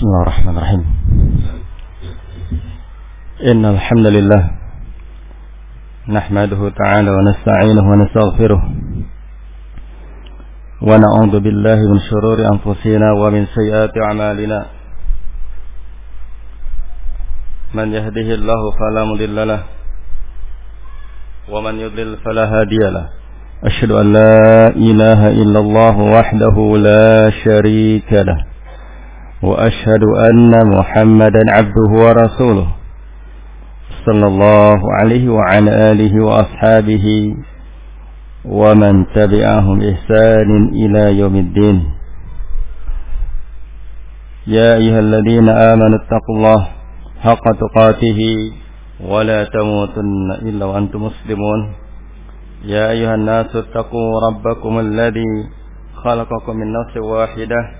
بسم 0.00 0.08
الله 0.08 0.22
الرحمن 0.22 0.56
الرحيم. 0.56 0.84
إن 3.52 3.64
الحمد 3.64 4.06
لله 4.06 4.50
نحمده 6.08 6.68
تعالى 6.68 7.10
ونستعينه 7.10 7.84
ونستغفره 7.90 8.62
ونعوذ 10.82 11.34
بالله 11.40 11.78
من 11.92 12.00
شرور 12.00 12.38
أنفسنا 12.52 13.12
ومن 13.12 13.46
سيئات 13.46 13.92
أعمالنا. 14.08 14.66
من 17.74 17.92
يهده 17.92 18.28
الله 18.40 18.60
فلا 18.80 19.04
مضل 19.04 19.48
له 19.48 19.60
ومن 21.52 21.74
يضلل 21.74 22.16
فلا 22.24 22.44
هادي 22.44 22.82
له. 22.96 23.06
أشهد 23.64 23.90
أن 23.90 24.12
لا 24.12 24.68
إله 24.68 25.20
إلا 25.28 25.58
الله 25.60 25.96
وحده 26.16 26.56
لا 26.88 27.30
شريك 27.44 28.12
له. 28.12 28.49
وأشهد 29.42 30.02
أن 30.30 30.52
محمدا 30.76 31.42
عبده 31.48 31.90
ورسوله 32.04 32.68
صلى 34.06 34.26
الله 34.26 34.80
عليه 35.00 35.28
وعلى 35.28 35.70
آله 35.92 36.24
وأصحابه 36.24 37.06
ومن 38.44 39.06
تبعهم 39.14 39.76
إحسان 39.82 40.50
إلى 40.72 41.18
يوم 41.18 41.36
الدين. 41.36 41.78
يا 44.46 44.76
أيها 44.76 45.00
الذين 45.00 45.48
آمنوا 45.48 45.98
اتقوا 45.98 46.36
الله 46.36 46.60
حق 47.20 47.44
تقاته 47.64 48.20
ولا 49.08 49.44
تموتن 49.44 50.30
إلا 50.42 50.64
وأنتم 50.64 51.02
مسلمون. 51.02 51.60
يا 52.64 52.90
أيها 52.90 53.14
الناس 53.14 53.56
اتقوا 53.56 54.20
ربكم 54.28 54.78
الذي 54.78 55.32
خلقكم 56.04 56.56
من 56.56 56.72
نفس 56.72 56.96
واحدة 56.96 57.79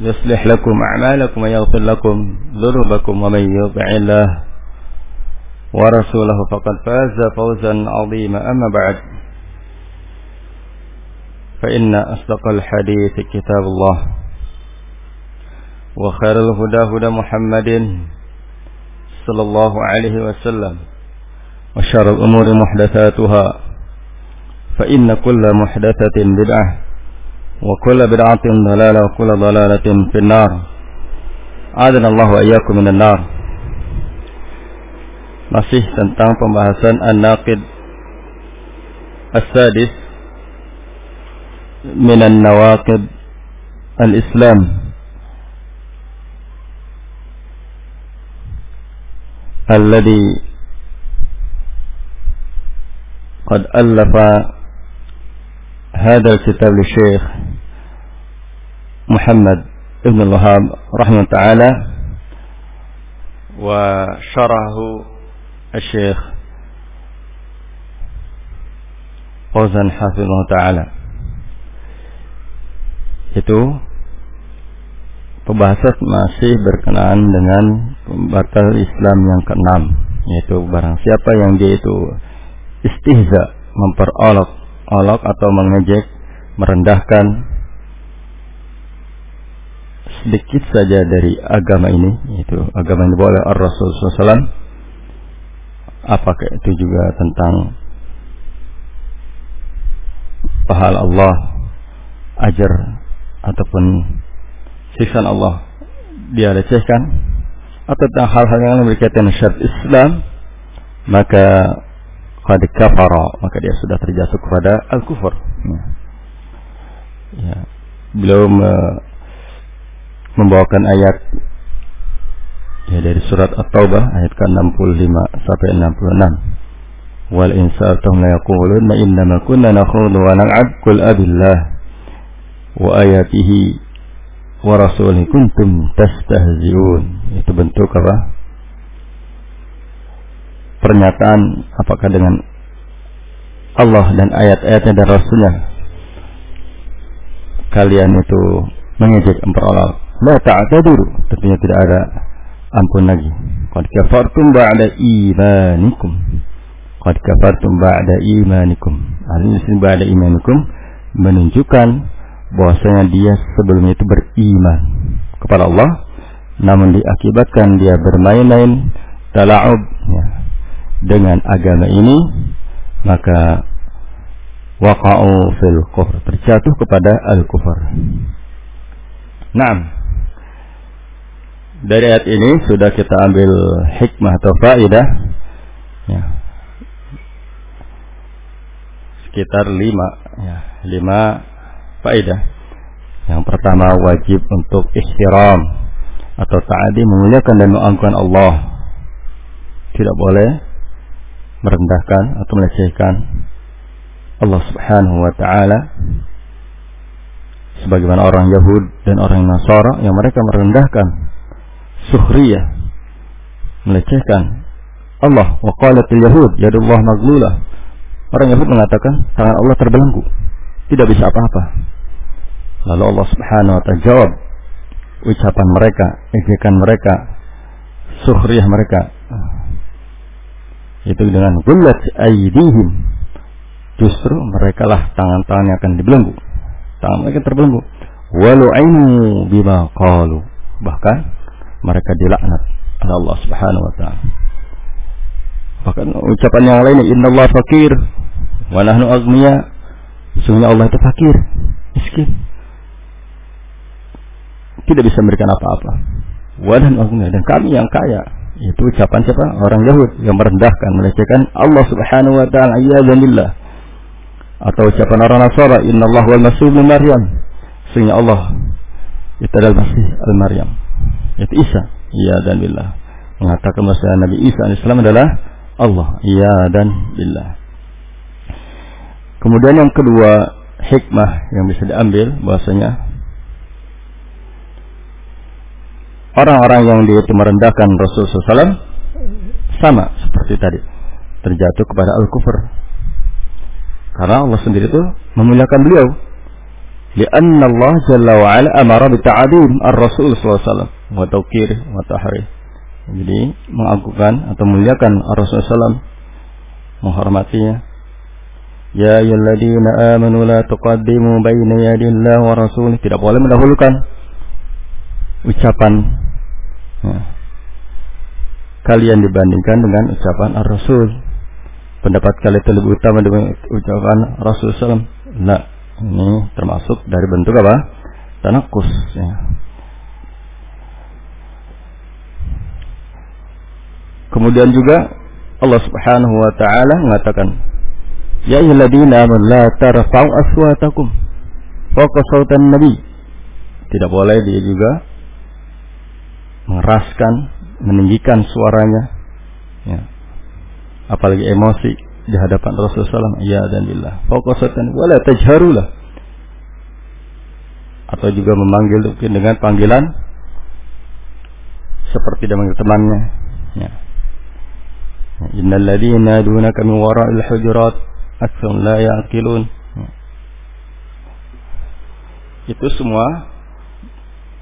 يصلح 0.00 0.46
لكم 0.46 0.82
أعمالكم 0.82 1.42
ويغفر 1.42 1.78
لكم 1.78 2.36
ذنوبكم 2.54 3.22
ومن 3.22 3.44
يطع 3.64 3.86
الله 3.96 4.26
ورسوله 5.72 6.38
فقد 6.50 6.76
فاز 6.86 7.18
فوزا 7.36 7.84
عظيما. 7.88 8.50
أما 8.50 8.68
بعد 8.74 8.96
فإن 11.62 11.94
أصدق 11.94 12.48
الحديث 12.48 13.14
كتاب 13.32 13.62
الله 13.64 14.06
وخير 15.96 16.36
الهدى 16.40 16.96
هدى 16.96 17.08
محمد 17.08 17.68
صلى 19.26 19.42
الله 19.42 19.72
عليه 19.84 20.24
وسلم 20.24 20.76
وشر 21.76 22.10
الأمور 22.10 22.46
محدثاتها 22.54 23.54
فإن 24.78 25.14
كل 25.14 25.42
محدثة 25.54 26.16
بدعة. 26.16 26.78
وكل 27.62 27.98
بدعة 28.10 28.44
ضلالة 28.68 29.00
وكل 29.04 29.30
ضلالة 29.38 29.86
في 30.12 30.18
النار. 30.18 30.50
أعاذنا 31.78 32.08
الله 32.08 32.28
وإياكم 32.30 32.74
من 32.76 32.88
النار. 32.88 33.18
Masih 35.52 35.84
tentang 35.94 36.32
pembahasan 36.40 36.96
An-Naqid 37.04 37.60
As-Sadis 39.36 39.92
Minan 41.92 42.40
Nawaqid 42.42 43.02
Al-Islam. 44.00 44.82
الذي 49.72 50.24
قد 53.46 53.62
ألف 53.72 54.14
هذا 55.96 56.30
الكتاب 56.34 56.72
للشيخ 56.72 57.22
Muhammad 59.12 59.68
Ibn 60.08 60.18
Al-Wahhab 60.24 60.64
rahmat 60.96 61.28
ta'ala 61.28 61.70
wa 63.60 64.08
syarahu 64.32 65.04
Syekh 65.92 66.16
Fauzan 69.52 69.92
Ta'ala. 70.48 70.84
Itu 73.36 73.60
pembahasan 75.44 75.96
masih 76.00 76.52
berkenaan 76.64 77.20
dengan 77.20 77.64
pembatal 78.08 78.68
Islam 78.80 79.18
yang 79.28 79.42
keenam 79.44 79.82
yaitu 80.22 80.56
barang 80.70 80.96
siapa 81.02 81.30
yang 81.34 81.52
dia 81.58 81.76
itu 81.76 81.96
istihza 82.86 83.42
memperolok 83.74 84.50
olok 84.88 85.20
atau 85.20 85.48
mengejek 85.50 86.04
merendahkan 86.56 87.24
sedikit 90.20 90.62
saja 90.68 91.08
dari 91.08 91.40
agama 91.40 91.88
ini 91.88 92.10
yaitu 92.36 92.60
agama 92.76 93.08
yang 93.08 93.12
dibawa 93.16 93.28
oleh 93.32 93.44
Ar-Rasul 93.56 93.88
SAW 93.96 94.44
apakah 96.06 96.46
itu 96.50 96.70
juga 96.76 97.02
tentang 97.16 97.54
pahala 100.66 101.06
Allah 101.06 101.34
ajar 102.42 102.72
ataupun 103.42 103.84
siksa 104.98 105.22
Allah. 105.22 105.66
Dia 106.32 106.54
lecehkan 106.56 107.00
atau 107.84 108.04
tentang 108.14 108.28
hal-hal 108.30 108.58
yang 108.62 108.86
berkaitan 108.86 109.28
syariat 109.34 109.58
Islam 109.58 110.10
maka 111.10 111.46
qad 112.46 112.62
kafara. 112.78 113.24
Maka 113.42 113.56
dia 113.60 113.74
sudah 113.82 113.96
terjatuh 114.00 114.38
kepada 114.38 114.72
al-kufur. 114.96 115.32
Ya. 115.62 115.80
ya. 117.42 117.58
beliau 118.12 118.48
membawakan 120.36 120.82
ayat 120.88 121.16
ya 122.88 122.98
dari 123.04 123.20
surat 123.28 123.52
At-Taubah 123.52 124.02
ayat 124.04 124.32
ke-65 124.32 125.14
sampai 125.44 125.68
66 125.76 127.36
wal 127.36 127.52
insa'tum 127.52 128.14
la 128.20 128.28
yaquluna 128.36 128.94
inna 129.00 129.22
ma 129.24 129.38
kunna 129.44 129.72
nakhudu 129.72 130.20
wa 130.20 130.32
nal'ab 130.36 130.68
qul 130.84 131.00
abillah 131.00 131.56
wa 132.76 132.90
ayatihi 133.00 133.80
wa 134.64 134.76
rasulihi 134.76 135.28
kuntum 135.28 135.88
tastahzi'un. 135.96 137.02
Itu 137.40 137.50
bentuk 137.56 137.88
apa? 137.88 138.14
Pernyataan 140.82 141.40
apakah 141.78 142.08
dengan 142.10 142.42
Allah 143.78 144.06
dan 144.12 144.28
ayat-ayatnya 144.34 144.92
dan 144.92 145.06
Rasulnya? 145.08 145.52
Kalian 147.72 148.12
itu 148.20 148.40
mengejek 149.00 149.40
memperolok 149.40 150.01
la 150.22 150.34
ta'tadiru 150.38 151.26
tentunya 151.30 151.58
tidak 151.58 151.78
ada 151.88 152.00
ampun 152.72 153.04
lagi 153.10 153.30
qad 153.74 153.84
kafartum 153.90 154.54
ba'da 154.54 154.94
imanikum 154.96 156.12
qad 157.02 157.16
kafartum 157.18 157.72
ba'da 157.82 158.14
imanikum 158.22 158.94
artinya 159.26 159.58
sini 159.66 159.78
ba'da 159.82 160.04
imanikum 160.06 160.56
menunjukkan 161.18 161.88
bahwasanya 162.54 163.10
dia 163.10 163.32
sebelumnya 163.58 163.92
itu 163.98 164.04
beriman 164.06 164.80
kepada 165.42 165.66
Allah 165.66 165.90
namun 166.62 166.94
diakibatkan 166.94 167.82
dia 167.82 167.98
bermain-main 167.98 168.94
tala'ub 169.34 169.80
ya, 170.06 170.24
dengan 171.02 171.42
agama 171.42 171.90
ini 171.90 172.16
maka 173.02 173.66
waqa'u 174.82 175.32
fil 175.58 175.80
kufr 175.94 176.16
terjatuh 176.26 176.72
kepada 176.78 177.14
al-kufur. 177.34 177.78
Naam. 179.54 180.01
Dari 181.82 182.04
ayat 182.06 182.30
ini 182.30 182.62
sudah 182.70 182.94
kita 182.94 183.10
ambil 183.26 183.50
hikmah 183.98 184.32
atau 184.38 184.52
faidah 184.62 185.06
ya. 186.06 186.22
Sekitar 189.26 189.66
lima 189.66 190.08
ya, 190.38 190.56
lima 190.86 191.42
faidah. 192.06 192.38
Yang 193.26 193.42
pertama 193.50 193.98
wajib 193.98 194.46
untuk 194.46 194.94
ihtiram 194.94 195.58
atau 196.38 196.58
ta'adi 196.62 197.02
memuliakan 197.02 197.54
dan 197.58 197.68
mengagungkan 197.74 198.14
Allah. 198.14 198.52
Tidak 199.98 200.14
boleh 200.14 200.50
merendahkan 201.66 202.24
atau 202.46 202.52
melecehkan 202.62 203.14
Allah 204.38 204.60
Subhanahu 204.70 205.18
wa 205.18 205.32
taala 205.34 205.78
sebagaimana 207.82 208.22
orang 208.22 208.50
Yahud 208.54 208.82
dan 209.02 209.18
orang 209.18 209.46
Nasara 209.46 210.02
yang 210.02 210.14
mereka 210.14 210.38
merendahkan 210.42 211.31
sukhriyah 212.10 212.64
melecehkan 213.86 214.66
Allah. 215.22 215.58
Wa 215.62 215.72
qalatil 215.78 216.18
yahud 216.18 216.52
yadullah 216.58 216.98
maglulah. 216.98 217.54
Orang 218.32 218.48
Yahud 218.48 218.64
mengatakan 218.64 219.28
tangan 219.36 219.54
Allah 219.60 219.76
terbelenggu. 219.76 220.24
Tidak 220.88 221.04
bisa 221.04 221.28
apa-apa. 221.28 221.62
Lalu 222.88 223.02
Allah 223.12 223.26
Subhanahu 223.28 223.76
wa 223.76 223.82
taala 223.84 224.00
jawab 224.02 224.30
ucapan 225.22 225.66
mereka 225.78 226.06
ejekan 226.34 226.74
mereka 226.80 227.14
sukhriyah 228.24 228.66
mereka. 228.66 229.12
Itu 231.06 231.22
dengan 231.28 231.60
gullat 231.62 232.00
aydihim. 232.18 232.88
Justru 234.00 234.34
mereka 234.58 234.88
lah 234.88 235.12
tangan-tangan 235.14 235.64
yang 235.68 235.78
akan 235.78 235.92
dibelenggu. 236.00 236.34
Tangan 237.04 237.18
mereka 237.22 237.44
terbelenggu. 237.44 237.80
Walu'inu 238.32 239.46
bima 239.52 239.92
qalu. 239.92 240.40
Bahkan 240.80 241.16
mereka 241.82 242.10
dilaknat 242.18 242.62
oleh 243.02 243.14
Allah 243.22 243.36
Subhanahu 243.42 243.84
wa 243.84 243.94
taala 243.98 244.22
bahkan 245.82 246.06
ucapan 246.14 246.62
yang 246.62 246.80
lain 246.86 246.98
innallaha 247.10 247.50
fakir 247.50 247.90
wa 248.70 248.80
nahnu 248.86 249.06
aghniya 249.10 249.54
sesungguhnya 250.38 250.68
Allah 250.70 250.86
itu 250.86 250.98
fakir 251.02 251.34
miskin 251.98 252.28
tidak 254.86 255.04
bisa 255.06 255.18
memberikan 255.22 255.50
apa-apa 255.50 255.92
wa 256.62 256.74
nahnu 256.78 256.98
aghniya 257.02 257.28
dan 257.34 257.42
kami 257.44 257.74
yang 257.74 257.90
kaya 257.90 258.42
itu 258.62 258.82
ucapan 258.84 259.26
siapa? 259.26 259.46
Orang 259.58 259.82
Yahud 259.88 260.10
yang 260.22 260.36
merendahkan, 260.38 260.90
melecehkan 260.94 261.50
Allah 261.56 261.82
Subhanahu 261.88 262.38
wa 262.38 262.46
taala 262.46 262.78
iyadzanillah. 262.78 263.50
Atau 264.62 264.92
ucapan 264.92 265.18
orang 265.26 265.40
Nasara, 265.42 265.82
Allah 265.82 266.24
wal 266.28 266.44
Masih 266.46 266.70
Maryam. 266.70 267.22
Sehingga 267.90 268.14
Allah 268.14 268.54
itu 269.42 269.50
adalah 269.58 269.82
Masih 269.82 270.04
al-Maryam. 270.30 270.68
Itu 271.40 271.54
Isa, 271.56 271.82
iya 272.12 272.36
dan 272.44 272.60
billah. 272.60 272.92
Mengatakan 273.40 273.82
bahwa 273.82 274.16
Nabi 274.28 274.36
Isa 274.44 274.62
Islam 274.68 275.00
adalah 275.00 275.26
Allah, 275.80 276.08
iya 276.20 276.54
dan 276.68 277.16
billah. 277.16 277.56
Kemudian 279.40 279.74
yang 279.80 279.90
kedua, 279.90 280.54
hikmah 280.86 281.30
yang 281.50 281.64
bisa 281.66 281.82
diambil 281.88 282.36
bahwasanya 282.44 282.90
orang-orang 286.38 286.80
yang 286.86 287.00
itu 287.08 287.32
merendahkan 287.34 287.88
Rasulullah 287.98 288.46
SAW 288.46 288.72
sama 289.82 290.04
seperti 290.22 290.54
tadi. 290.60 290.80
Terjatuh 291.42 291.84
kepada 291.90 292.14
al-kufur. 292.22 292.56
Karena 294.14 294.46
Allah 294.46 294.60
sendiri 294.62 294.86
itu 294.86 295.02
memuliakan 295.34 295.80
beliau. 295.82 296.06
Lianna 297.18 297.66
Allah 297.66 297.92
jalla 298.06 298.34
wa 298.38 298.48
ala 298.54 298.70
amara 298.78 299.10
bita'adim 299.10 299.82
ar-rasul 299.82 300.38
SAW 300.38 301.01
wa 301.12 301.24
tawkir 301.28 301.70
wa 301.92 302.02
tahri 302.08 302.42
jadi 303.12 303.52
mengagungkan 303.68 304.54
atau 304.54 304.64
memuliakan 304.64 305.12
ar-rasul 305.20 305.60
SAW 305.62 306.00
menghormatinya 307.02 307.82
ya 308.94 309.20
ayyuhalladzina 309.24 310.16
amanu 310.16 310.46
la 310.46 310.62
tuqaddimu 310.64 311.42
baina 311.42 311.76
yadillah 311.92 312.36
wa 312.40 312.52
rasulih 312.54 313.00
tidak 313.02 313.18
boleh 313.18 313.42
mendahulukan 313.42 313.92
ucapan 315.42 315.92
ya, 317.02 317.32
kalian 318.82 319.22
dibandingkan 319.22 319.78
dengan 319.78 320.04
ucapan 320.14 320.50
Ar-Rasul. 320.58 321.08
Pendapat 322.02 322.34
kalian 322.42 322.62
itu 322.66 322.72
lebih 322.74 322.90
utama 322.98 323.22
dibanding 323.22 323.54
ucapan 323.54 324.18
Rasul 324.42 324.68
SAW. 324.74 325.06
Nah, 325.38 325.60
ini 326.02 326.50
termasuk 326.58 327.06
dari 327.06 327.26
bentuk 327.30 327.54
apa? 327.62 327.74
Tanakus. 328.42 328.90
Ya. 329.14 329.30
Kemudian 334.32 334.72
juga 334.72 335.12
Allah 335.62 335.80
Subhanahu 335.84 336.34
wa 336.40 336.52
taala 336.56 336.94
mengatakan, 337.06 337.48
"Ya 338.48 338.64
ayyuhalladzina 338.64 339.28
amanu 339.28 339.44
la 339.46 339.68
tarfa'u 339.76 340.28
aswatakum 340.48 341.06
fawqa 341.92 342.20
sautan 342.32 342.72
nabi." 342.72 342.96
Tidak 343.92 344.08
boleh 344.08 344.40
dia 344.42 344.60
juga 344.64 344.90
mengeraskan, 346.64 347.32
meninggikan 347.84 348.40
suaranya, 348.48 349.02
ya. 349.84 350.00
apalagi 351.12 351.44
emosi 351.44 351.92
di 352.26 352.36
hadapan 352.38 352.72
Rasulullah 352.78 353.10
SAW. 353.10 353.42
Ya 353.44 353.60
dan 353.68 353.84
billah. 353.84 354.24
Fokusatan 354.30 354.94
wala 354.94 355.16
tajharulah. 355.26 355.86
Atau 358.12 358.28
juga 358.32 358.52
memanggil 358.52 359.12
mungkin 359.12 359.30
dengan 359.32 359.54
panggilan 359.60 360.04
seperti 362.12 362.48
dia 362.48 362.56
manggil 362.56 362.76
temannya. 362.76 363.20
Ya. 363.72 363.90
Innal 365.58 365.84
ladzina 365.84 366.42
dunaka 366.42 366.80
min 366.86 366.96
wara'il 367.02 367.42
hujurat 367.50 367.94
aktsum 368.38 368.82
la 368.82 368.96
yaqilun. 369.02 369.62
Ya. 369.96 370.08
Itu 372.70 372.86
semua 372.94 373.52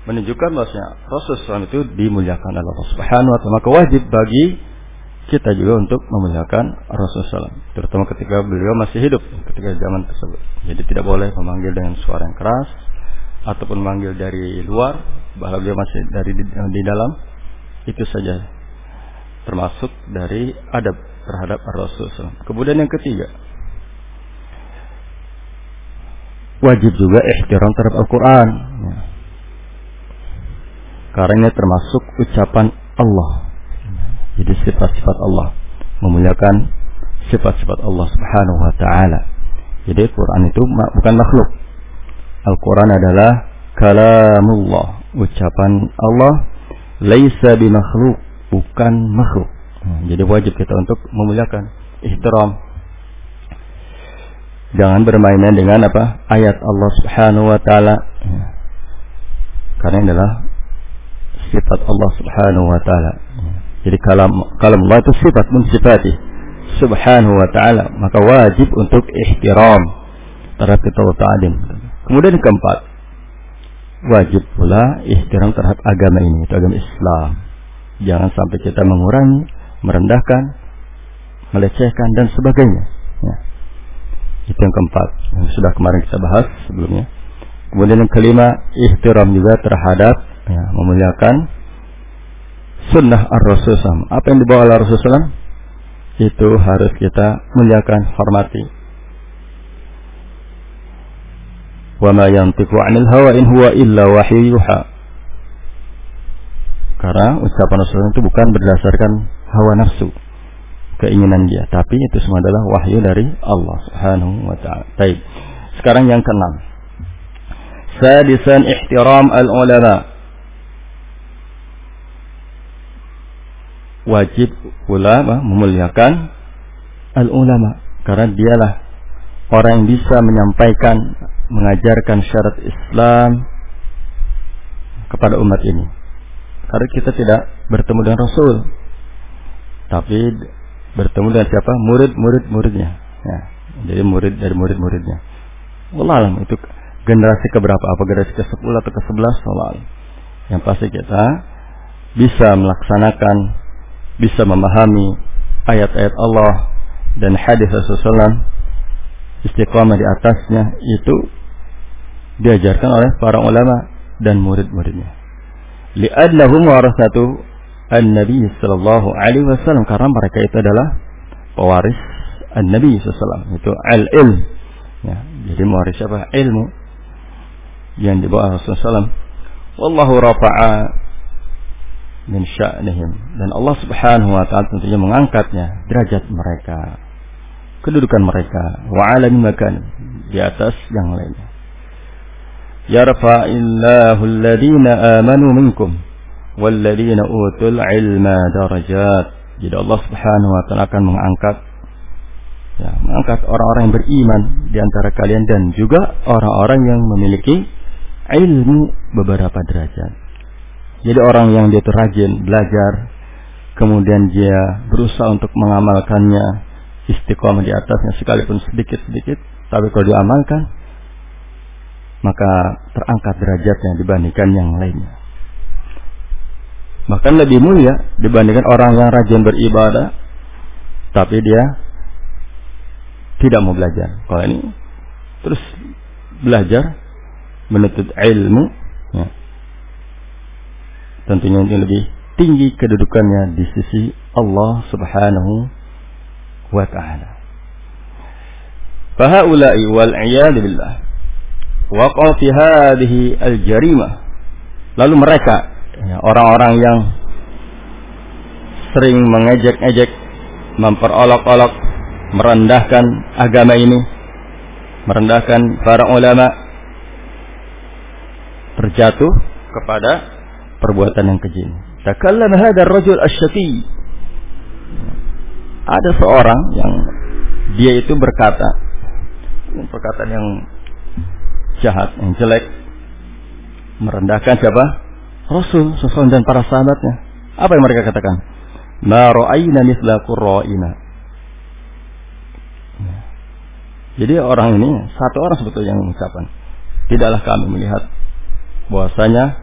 menunjukkan 0.08 0.50
bahwasanya 0.56 0.88
Rasulullah 1.06 1.60
SAW 1.60 1.68
itu 1.68 1.80
dimuliakan 1.94 2.50
oleh 2.56 2.64
Allah 2.64 2.88
Subhanahu 2.96 3.32
wa 3.32 3.38
taala. 3.38 3.56
Maka 3.60 3.68
wajib 3.70 4.02
bagi 4.08 4.44
kita 5.30 5.54
juga 5.54 5.78
untuk 5.78 6.00
memuliakan 6.10 6.64
Rasulullah 6.90 7.46
SAW, 7.46 7.76
terutama 7.78 8.02
ketika 8.10 8.42
beliau 8.42 8.74
masih 8.82 8.98
hidup 8.98 9.22
ketika 9.52 9.78
zaman 9.78 10.02
tersebut. 10.10 10.40
Jadi 10.66 10.82
tidak 10.90 11.04
boleh 11.06 11.30
memanggil 11.30 11.70
dengan 11.70 11.94
suara 12.02 12.26
yang 12.26 12.34
keras 12.34 12.68
ataupun 13.46 13.78
memanggil 13.78 14.18
dari 14.18 14.66
luar, 14.66 14.98
bahwa 15.38 15.62
beliau 15.62 15.78
masih 15.78 16.00
dari 16.10 16.32
di, 16.34 16.44
di 16.44 16.82
dalam. 16.82 17.10
Itu 17.88 18.04
saja 18.12 18.59
termasuk 19.48 19.92
dari 20.10 20.52
adab 20.72 20.96
terhadap 21.24 21.60
Rasulullah. 21.76 22.36
Kemudian 22.44 22.80
yang 22.80 22.90
ketiga, 22.90 23.28
wajib 26.64 26.92
juga 26.96 27.20
ihtiram 27.24 27.72
terhadap 27.76 27.96
Al-Quran. 28.04 28.48
Ya 28.84 29.10
karena 31.10 31.50
ini 31.50 31.50
termasuk 31.50 32.02
ucapan 32.22 32.70
Allah. 32.94 33.30
Jadi 34.38 34.52
sifat-sifat 34.62 35.16
Allah 35.26 35.52
memuliakan 36.00 36.70
sifat-sifat 37.28 37.78
Allah 37.82 38.06
Subhanahu 38.08 38.58
wa 38.62 38.72
taala. 38.78 39.20
Jadi 39.90 40.06
Quran 40.06 40.42
itu 40.48 40.62
bukan 40.70 41.14
makhluk. 41.18 41.48
Al-Quran 42.46 42.88
adalah 42.94 43.30
kalamullah, 43.76 44.86
ucapan 45.18 45.92
Allah 45.98 46.32
laisa 47.02 47.58
bimakhluk, 47.58 48.16
bukan 48.50 48.92
makhluk. 49.14 49.48
Jadi 49.80 50.22
wajib 50.28 50.52
kita 50.58 50.74
untuk 50.76 50.98
memuliakan 51.08 51.72
ihtiram. 52.04 52.60
Jangan 54.76 55.02
bermainan 55.02 55.56
dengan 55.56 55.82
apa? 55.88 56.22
Ayat 56.30 56.60
Allah 56.60 56.90
Subhanahu 57.02 57.46
wa 57.48 57.58
taala. 57.58 57.94
Karena 59.80 59.96
ini 60.04 60.10
adalah 60.12 60.32
sifat 61.48 61.80
Allah 61.88 62.10
Subhanahu 62.20 62.66
wa 62.68 62.80
taala. 62.84 63.12
Jadi 63.80 63.96
kalam 64.04 64.30
kalam 64.60 64.80
Allah 64.84 65.00
itu 65.00 65.12
sifat 65.24 65.46
min 65.48 65.64
sifati 65.72 66.12
Subhanahu 66.78 67.34
wa 67.34 67.48
taala, 67.50 67.90
maka 67.98 68.20
wajib 68.22 68.68
untuk 68.78 69.02
ihtiram 69.08 69.82
terhadap 70.60 70.84
ta'adim. 71.18 71.54
Kemudian 72.06 72.36
keempat, 72.38 72.78
wajib 74.12 74.44
pula 74.54 75.02
ihtiram 75.02 75.50
terhadap 75.56 75.80
agama 75.82 76.18
ini, 76.22 76.46
itu 76.46 76.54
agama 76.54 76.76
Islam. 76.78 77.49
Jangan 78.00 78.30
sampai 78.32 78.58
kita 78.64 78.80
mengurangi, 78.80 79.44
merendahkan, 79.84 80.42
melecehkan 81.52 82.08
dan 82.16 82.26
sebagainya. 82.32 82.84
Ya. 83.20 83.36
Itu 84.48 84.58
yang 84.58 84.74
keempat, 84.74 85.08
yang 85.36 85.48
sudah 85.52 85.70
kemarin 85.76 86.00
kita 86.08 86.18
bahas 86.18 86.46
sebelumnya. 86.64 87.04
Kemudian 87.70 88.02
yang 88.02 88.10
kelima, 88.10 88.48
ihtiram 88.74 89.30
juga 89.30 89.54
terhadap 89.62 90.16
ya, 90.48 90.64
memuliakan 90.74 91.34
sunnah 92.90 93.22
ar-rasul 93.30 93.78
Apa 94.10 94.26
yang 94.34 94.42
dibawa 94.42 94.66
oleh 94.66 94.82
Rasulullah 94.82 95.30
itu 96.20 96.48
harus 96.58 96.92
kita 96.98 97.48
muliakan, 97.56 98.00
hormati. 98.18 98.64
Wa 102.00 102.10
ma 102.10 102.26
yantiqu 102.32 102.74
'anil 102.74 103.08
hawa 103.08 103.30
in 103.36 103.44
huwa 103.46 103.68
illa 103.76 104.04
wahyu 104.08 104.56
yuha. 104.56 104.89
Karena 107.00 107.40
ucapan 107.40 107.76
Rasulullah 107.80 108.12
itu 108.12 108.22
bukan 108.28 108.46
berdasarkan 108.52 109.12
hawa 109.48 109.72
nafsu, 109.80 110.08
keinginan 111.00 111.48
dia, 111.48 111.64
tapi 111.72 111.96
itu 111.96 112.20
semua 112.20 112.44
adalah 112.44 112.62
wahyu 112.76 113.00
dari 113.00 113.24
Allah 113.40 113.76
Subhanahu 113.88 114.32
wa 114.44 114.56
taala. 114.60 114.84
Baik. 115.00 115.16
Sekarang 115.80 116.12
yang 116.12 116.20
keenam. 116.20 116.60
Sadisan 118.04 118.68
ihtiram 118.68 119.32
al-ulama 119.32 120.12
wajib 124.08 124.50
ulama 124.88 125.44
memuliakan 125.44 126.32
al 127.14 127.28
ulama 127.28 127.80
karena 128.08 128.32
dialah 128.32 128.72
orang 129.52 129.84
yang 129.84 129.86
bisa 129.92 130.16
menyampaikan 130.24 130.96
mengajarkan 131.52 132.18
syarat 132.24 132.56
Islam 132.64 133.30
kepada 135.12 135.36
umat 135.36 135.60
ini 135.68 135.99
karena 136.70 136.86
kita 136.94 137.10
tidak 137.18 137.40
bertemu 137.66 138.00
dengan 138.06 138.20
Rasul 138.22 138.50
Tapi 139.90 140.18
bertemu 140.94 141.28
dengan 141.34 141.48
siapa? 141.50 141.72
Murid-murid-muridnya. 141.90 142.90
Ya, 143.20 143.38
jadi 143.90 144.02
murid 144.06 144.38
dari 144.38 144.54
murid-muridnya. 144.54 145.18
Wallah 145.98 146.30
itu 146.46 146.54
generasi 147.04 147.46
keberapa? 147.50 147.82
Apa 147.82 148.02
generasi 148.06 148.32
ke-10 148.38 148.70
atau 148.70 148.90
ke-11? 148.94 149.34
Wallah 149.50 149.70
Yang 150.46 150.60
pasti 150.62 150.86
kita 150.94 151.24
bisa 152.14 152.54
melaksanakan, 152.54 153.36
bisa 154.22 154.42
memahami 154.46 155.18
ayat-ayat 155.66 156.14
Allah 156.14 156.70
dan 157.18 157.34
hadis 157.34 157.66
Rasulullah 157.66 158.46
istiqamah 159.46 159.98
di 159.98 160.06
atasnya 160.06 160.62
itu 160.78 161.16
diajarkan 162.40 162.90
oleh 162.90 163.10
para 163.18 163.38
ulama 163.42 163.90
dan 164.22 164.38
murid-muridnya. 164.40 165.19
Li'annahum 165.98 166.62
warasatu 166.70 167.42
an-nabi 167.90 168.46
sallallahu 168.62 169.10
alaihi 169.18 169.42
wasallam 169.42 169.82
karena 169.88 170.06
mereka 170.06 170.38
itu 170.46 170.56
adalah 170.62 170.86
pewaris 171.58 171.98
an-nabi 172.54 172.98
sallallahu 173.02 173.58
itu 173.58 173.70
al-ilm. 173.90 174.38
Ya, 175.00 175.16
jadi 175.50 175.62
mewaris 175.64 175.98
apa? 176.04 176.28
Ilmu 176.30 176.64
yang 178.04 178.20
dibawa 178.20 178.54
Rasulullah 178.60 179.08
SAW. 179.08 179.10
Wallahu 179.80 180.20
rafa'a 180.20 180.92
min 182.30 182.46
sya'nihim 182.46 183.10
dan 183.42 183.50
Allah 183.50 183.74
Subhanahu 183.82 184.30
wa 184.30 184.46
taala 184.46 184.70
tentunya 184.70 184.98
mengangkatnya 185.00 185.66
derajat 185.90 186.30
mereka 186.30 187.02
kedudukan 187.82 188.22
mereka 188.22 188.86
wa 188.86 189.02
alami 189.18 189.50
makan 189.50 189.74
di 190.30 190.38
atas 190.38 190.78
yang 190.94 191.10
lainnya 191.10 191.49
yarfa'illahu 192.88 194.22
alladhina 194.24 195.20
amanu 195.20 195.52
minkum 195.52 196.00
walladhina 196.56 197.26
utul 197.26 197.76
ilma 197.76 198.36
darajat 198.56 199.26
jadi 199.60 199.74
Allah 199.76 199.98
Subhanahu 200.00 200.52
wa 200.56 200.62
taala 200.70 200.82
akan 200.88 201.02
mengangkat 201.04 201.56
ya 202.80 202.90
mengangkat 202.96 203.44
orang-orang 203.44 203.82
yang 203.84 203.94
beriman 204.00 204.40
di 204.72 204.78
antara 204.80 205.08
kalian 205.12 205.44
dan 205.44 205.62
juga 205.76 206.00
orang-orang 206.24 206.80
yang 206.88 207.00
memiliki 207.04 207.68
ilmu 208.30 208.80
beberapa 209.20 209.58
derajat. 209.68 210.12
Jadi 211.00 211.20
orang 211.20 211.52
yang 211.52 211.66
dia 211.68 211.84
rajin 211.84 212.44
belajar 212.44 212.92
kemudian 213.76 214.28
dia 214.32 214.84
berusaha 214.92 215.32
untuk 215.32 215.48
mengamalkannya 215.56 216.68
istiqomah 217.08 217.64
di 217.64 217.72
atasnya 217.72 218.12
sekalipun 218.20 218.60
sedikit-sedikit, 218.68 219.40
tapi 219.72 219.88
kalau 219.92 220.04
diamalkan 220.04 220.60
maka 222.20 222.50
terangkat 222.92 223.34
derajatnya 223.40 223.92
dibandingkan 223.96 224.48
yang 224.52 224.76
lainnya. 224.76 225.12
Bahkan 227.08 227.34
lebih 227.40 227.58
mulia 227.58 228.12
dibandingkan 228.20 228.66
orang 228.68 228.92
yang 228.94 229.08
rajin 229.10 229.42
beribadah 229.42 230.14
tapi 231.10 231.42
dia 231.42 231.62
tidak 233.40 233.60
mau 233.64 233.72
belajar. 233.72 234.20
Kalau 234.28 234.42
ini 234.46 234.58
terus 235.40 235.62
belajar 236.44 236.94
menuntut 237.72 238.12
ilmu 238.12 238.64
ya. 239.16 239.26
tentunya 241.24 241.64
ini 241.64 241.76
lebih 241.80 242.02
tinggi 242.36 242.68
kedudukannya 242.76 243.56
di 243.56 243.64
sisi 243.74 244.02
Allah 244.36 244.84
Subhanahu 244.92 245.52
wa 246.70 246.84
ta'ala. 246.84 247.28
Fahaula'i 249.16 249.84
wal 249.90 250.14
billah 250.56 251.09
fi 251.90 252.46
hadhihi 252.48 253.34
al 253.38 253.56
jarimah. 253.66 254.12
Lalu 254.94 255.14
mereka 255.18 255.56
ya, 256.06 256.22
orang-orang 256.22 256.74
yang 256.78 256.98
sering 258.94 259.18
mengejek-ejek, 259.22 260.10
memperolok-olok, 260.78 261.72
merendahkan 262.34 263.04
agama 263.38 263.74
ini, 263.78 263.98
merendahkan 265.06 265.82
para 265.82 266.06
ulama, 266.10 266.46
terjatuh 268.78 269.30
kepada 269.70 270.12
perbuatan 270.82 271.26
yang 271.26 271.38
keji. 271.38 271.64
Asy 273.20 273.84
ada 275.90 276.10
seorang 276.16 276.60
yang 276.78 276.92
dia 277.76 277.92
itu 277.98 278.14
berkata 278.14 278.68
perkataan 279.90 280.30
yang 280.30 280.46
jahat, 281.80 282.16
yang 282.20 282.32
jelek, 282.36 282.64
merendahkan 284.00 284.56
siapa? 284.56 284.84
Rasul, 285.50 285.98
Rasul 285.98 286.30
dan 286.30 286.46
para 286.46 286.62
sahabatnya. 286.64 287.14
Apa 287.58 287.72
yang 287.74 287.84
mereka 287.84 288.08
katakan? 288.08 288.36
Ma 289.04 289.32
ra'ayna 289.34 289.80
misla 289.84 290.22
qurra'ina. 290.24 290.90
Jadi 294.20 294.34
orang 294.36 294.76
ini 294.76 294.90
satu 295.16 295.36
orang 295.40 295.56
sebetulnya 295.64 295.96
yang 295.96 296.00
mengucapkan, 296.04 296.44
tidaklah 297.08 297.40
kami 297.40 297.66
melihat 297.72 298.02
bahwasanya 298.92 299.56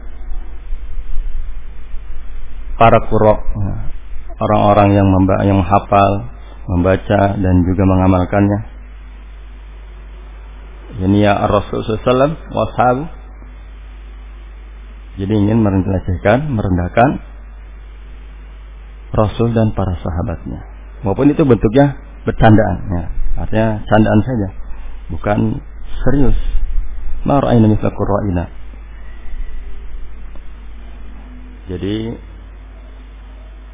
para 2.74 2.98
kurok 3.06 3.38
orang-orang 4.38 4.98
yang 4.98 5.06
memba 5.06 5.46
yang 5.46 5.58
menghafal, 5.62 6.12
membaca 6.70 7.20
dan 7.38 7.54
juga 7.66 7.82
mengamalkannya. 7.86 8.77
Ini 10.98 11.18
ya 11.22 11.46
Rasulullah 11.46 12.34
SAW. 12.42 12.98
Jadi 15.18 15.32
ingin 15.34 15.58
merendahkan, 15.62 16.46
merendahkan 16.50 17.10
Rasul 19.14 19.50
dan 19.54 19.74
para 19.74 19.94
sahabatnya. 19.98 20.62
Maupun 21.02 21.30
itu 21.30 21.42
bentuknya 21.42 21.94
bercandaan, 22.26 22.78
ya. 22.90 23.04
artinya 23.38 23.68
candaan 23.86 24.20
saja, 24.26 24.48
bukan 25.10 25.38
serius. 26.02 26.38
Ma'ra'ina 27.26 27.66
misla 27.66 27.90
qurra'ina. 27.90 28.44
Jadi 31.68 31.96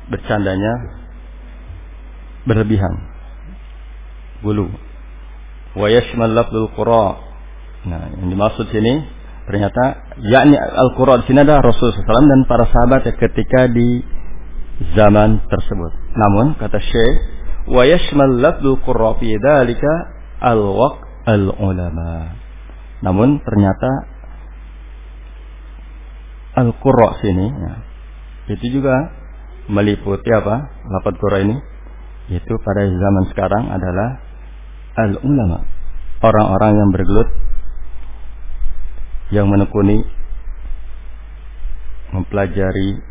bercandanya 0.09 0.73
berlebihan. 2.49 2.95
Bulu. 4.45 4.69
Wa 5.75 5.87
yashmal 5.91 6.33
lafzul 6.35 6.71
qura. 6.75 7.19
Nah, 7.85 8.15
yang 8.17 8.31
dimaksud 8.33 8.71
sini 8.73 9.05
ternyata 9.45 10.17
yakni 10.25 10.57
al-qura 10.57 11.21
di 11.21 11.29
sini 11.29 11.45
adalah 11.45 11.61
Rasul 11.61 11.93
SAW 11.93 12.25
dan 12.25 12.49
para 12.49 12.65
sahabat 12.65 13.05
ketika 13.05 13.69
di 13.69 14.01
zaman 14.97 15.45
tersebut. 15.51 15.93
Namun 16.17 16.57
kata 16.57 16.81
Syekh 16.81 17.15
wa 17.69 17.83
yashmal 17.85 18.41
lafzul 18.41 18.81
qura 18.81 19.19
fi 19.21 19.29
dzalika 19.37 19.93
al-waq 20.41 21.29
al-ulama. 21.29 22.41
Namun 23.05 23.43
ternyata 23.45 23.91
al-qura 26.57 27.21
sini 27.21 27.47
ya, 27.51 27.75
itu 28.57 28.81
juga 28.81 29.25
meliputi 29.69 30.29
apa? 30.33 30.69
Lafaz 30.89 31.15
Qura 31.17 31.41
ini 31.41 31.57
itu 32.33 32.53
pada 32.65 32.83
zaman 32.89 33.25
sekarang 33.33 33.65
adalah 33.69 34.21
al 34.95 35.19
ulama, 35.23 35.67
orang-orang 36.23 36.73
yang 36.79 36.91
bergelut 36.95 37.31
yang 39.35 39.47
menekuni 39.51 40.07
mempelajari 42.15 43.03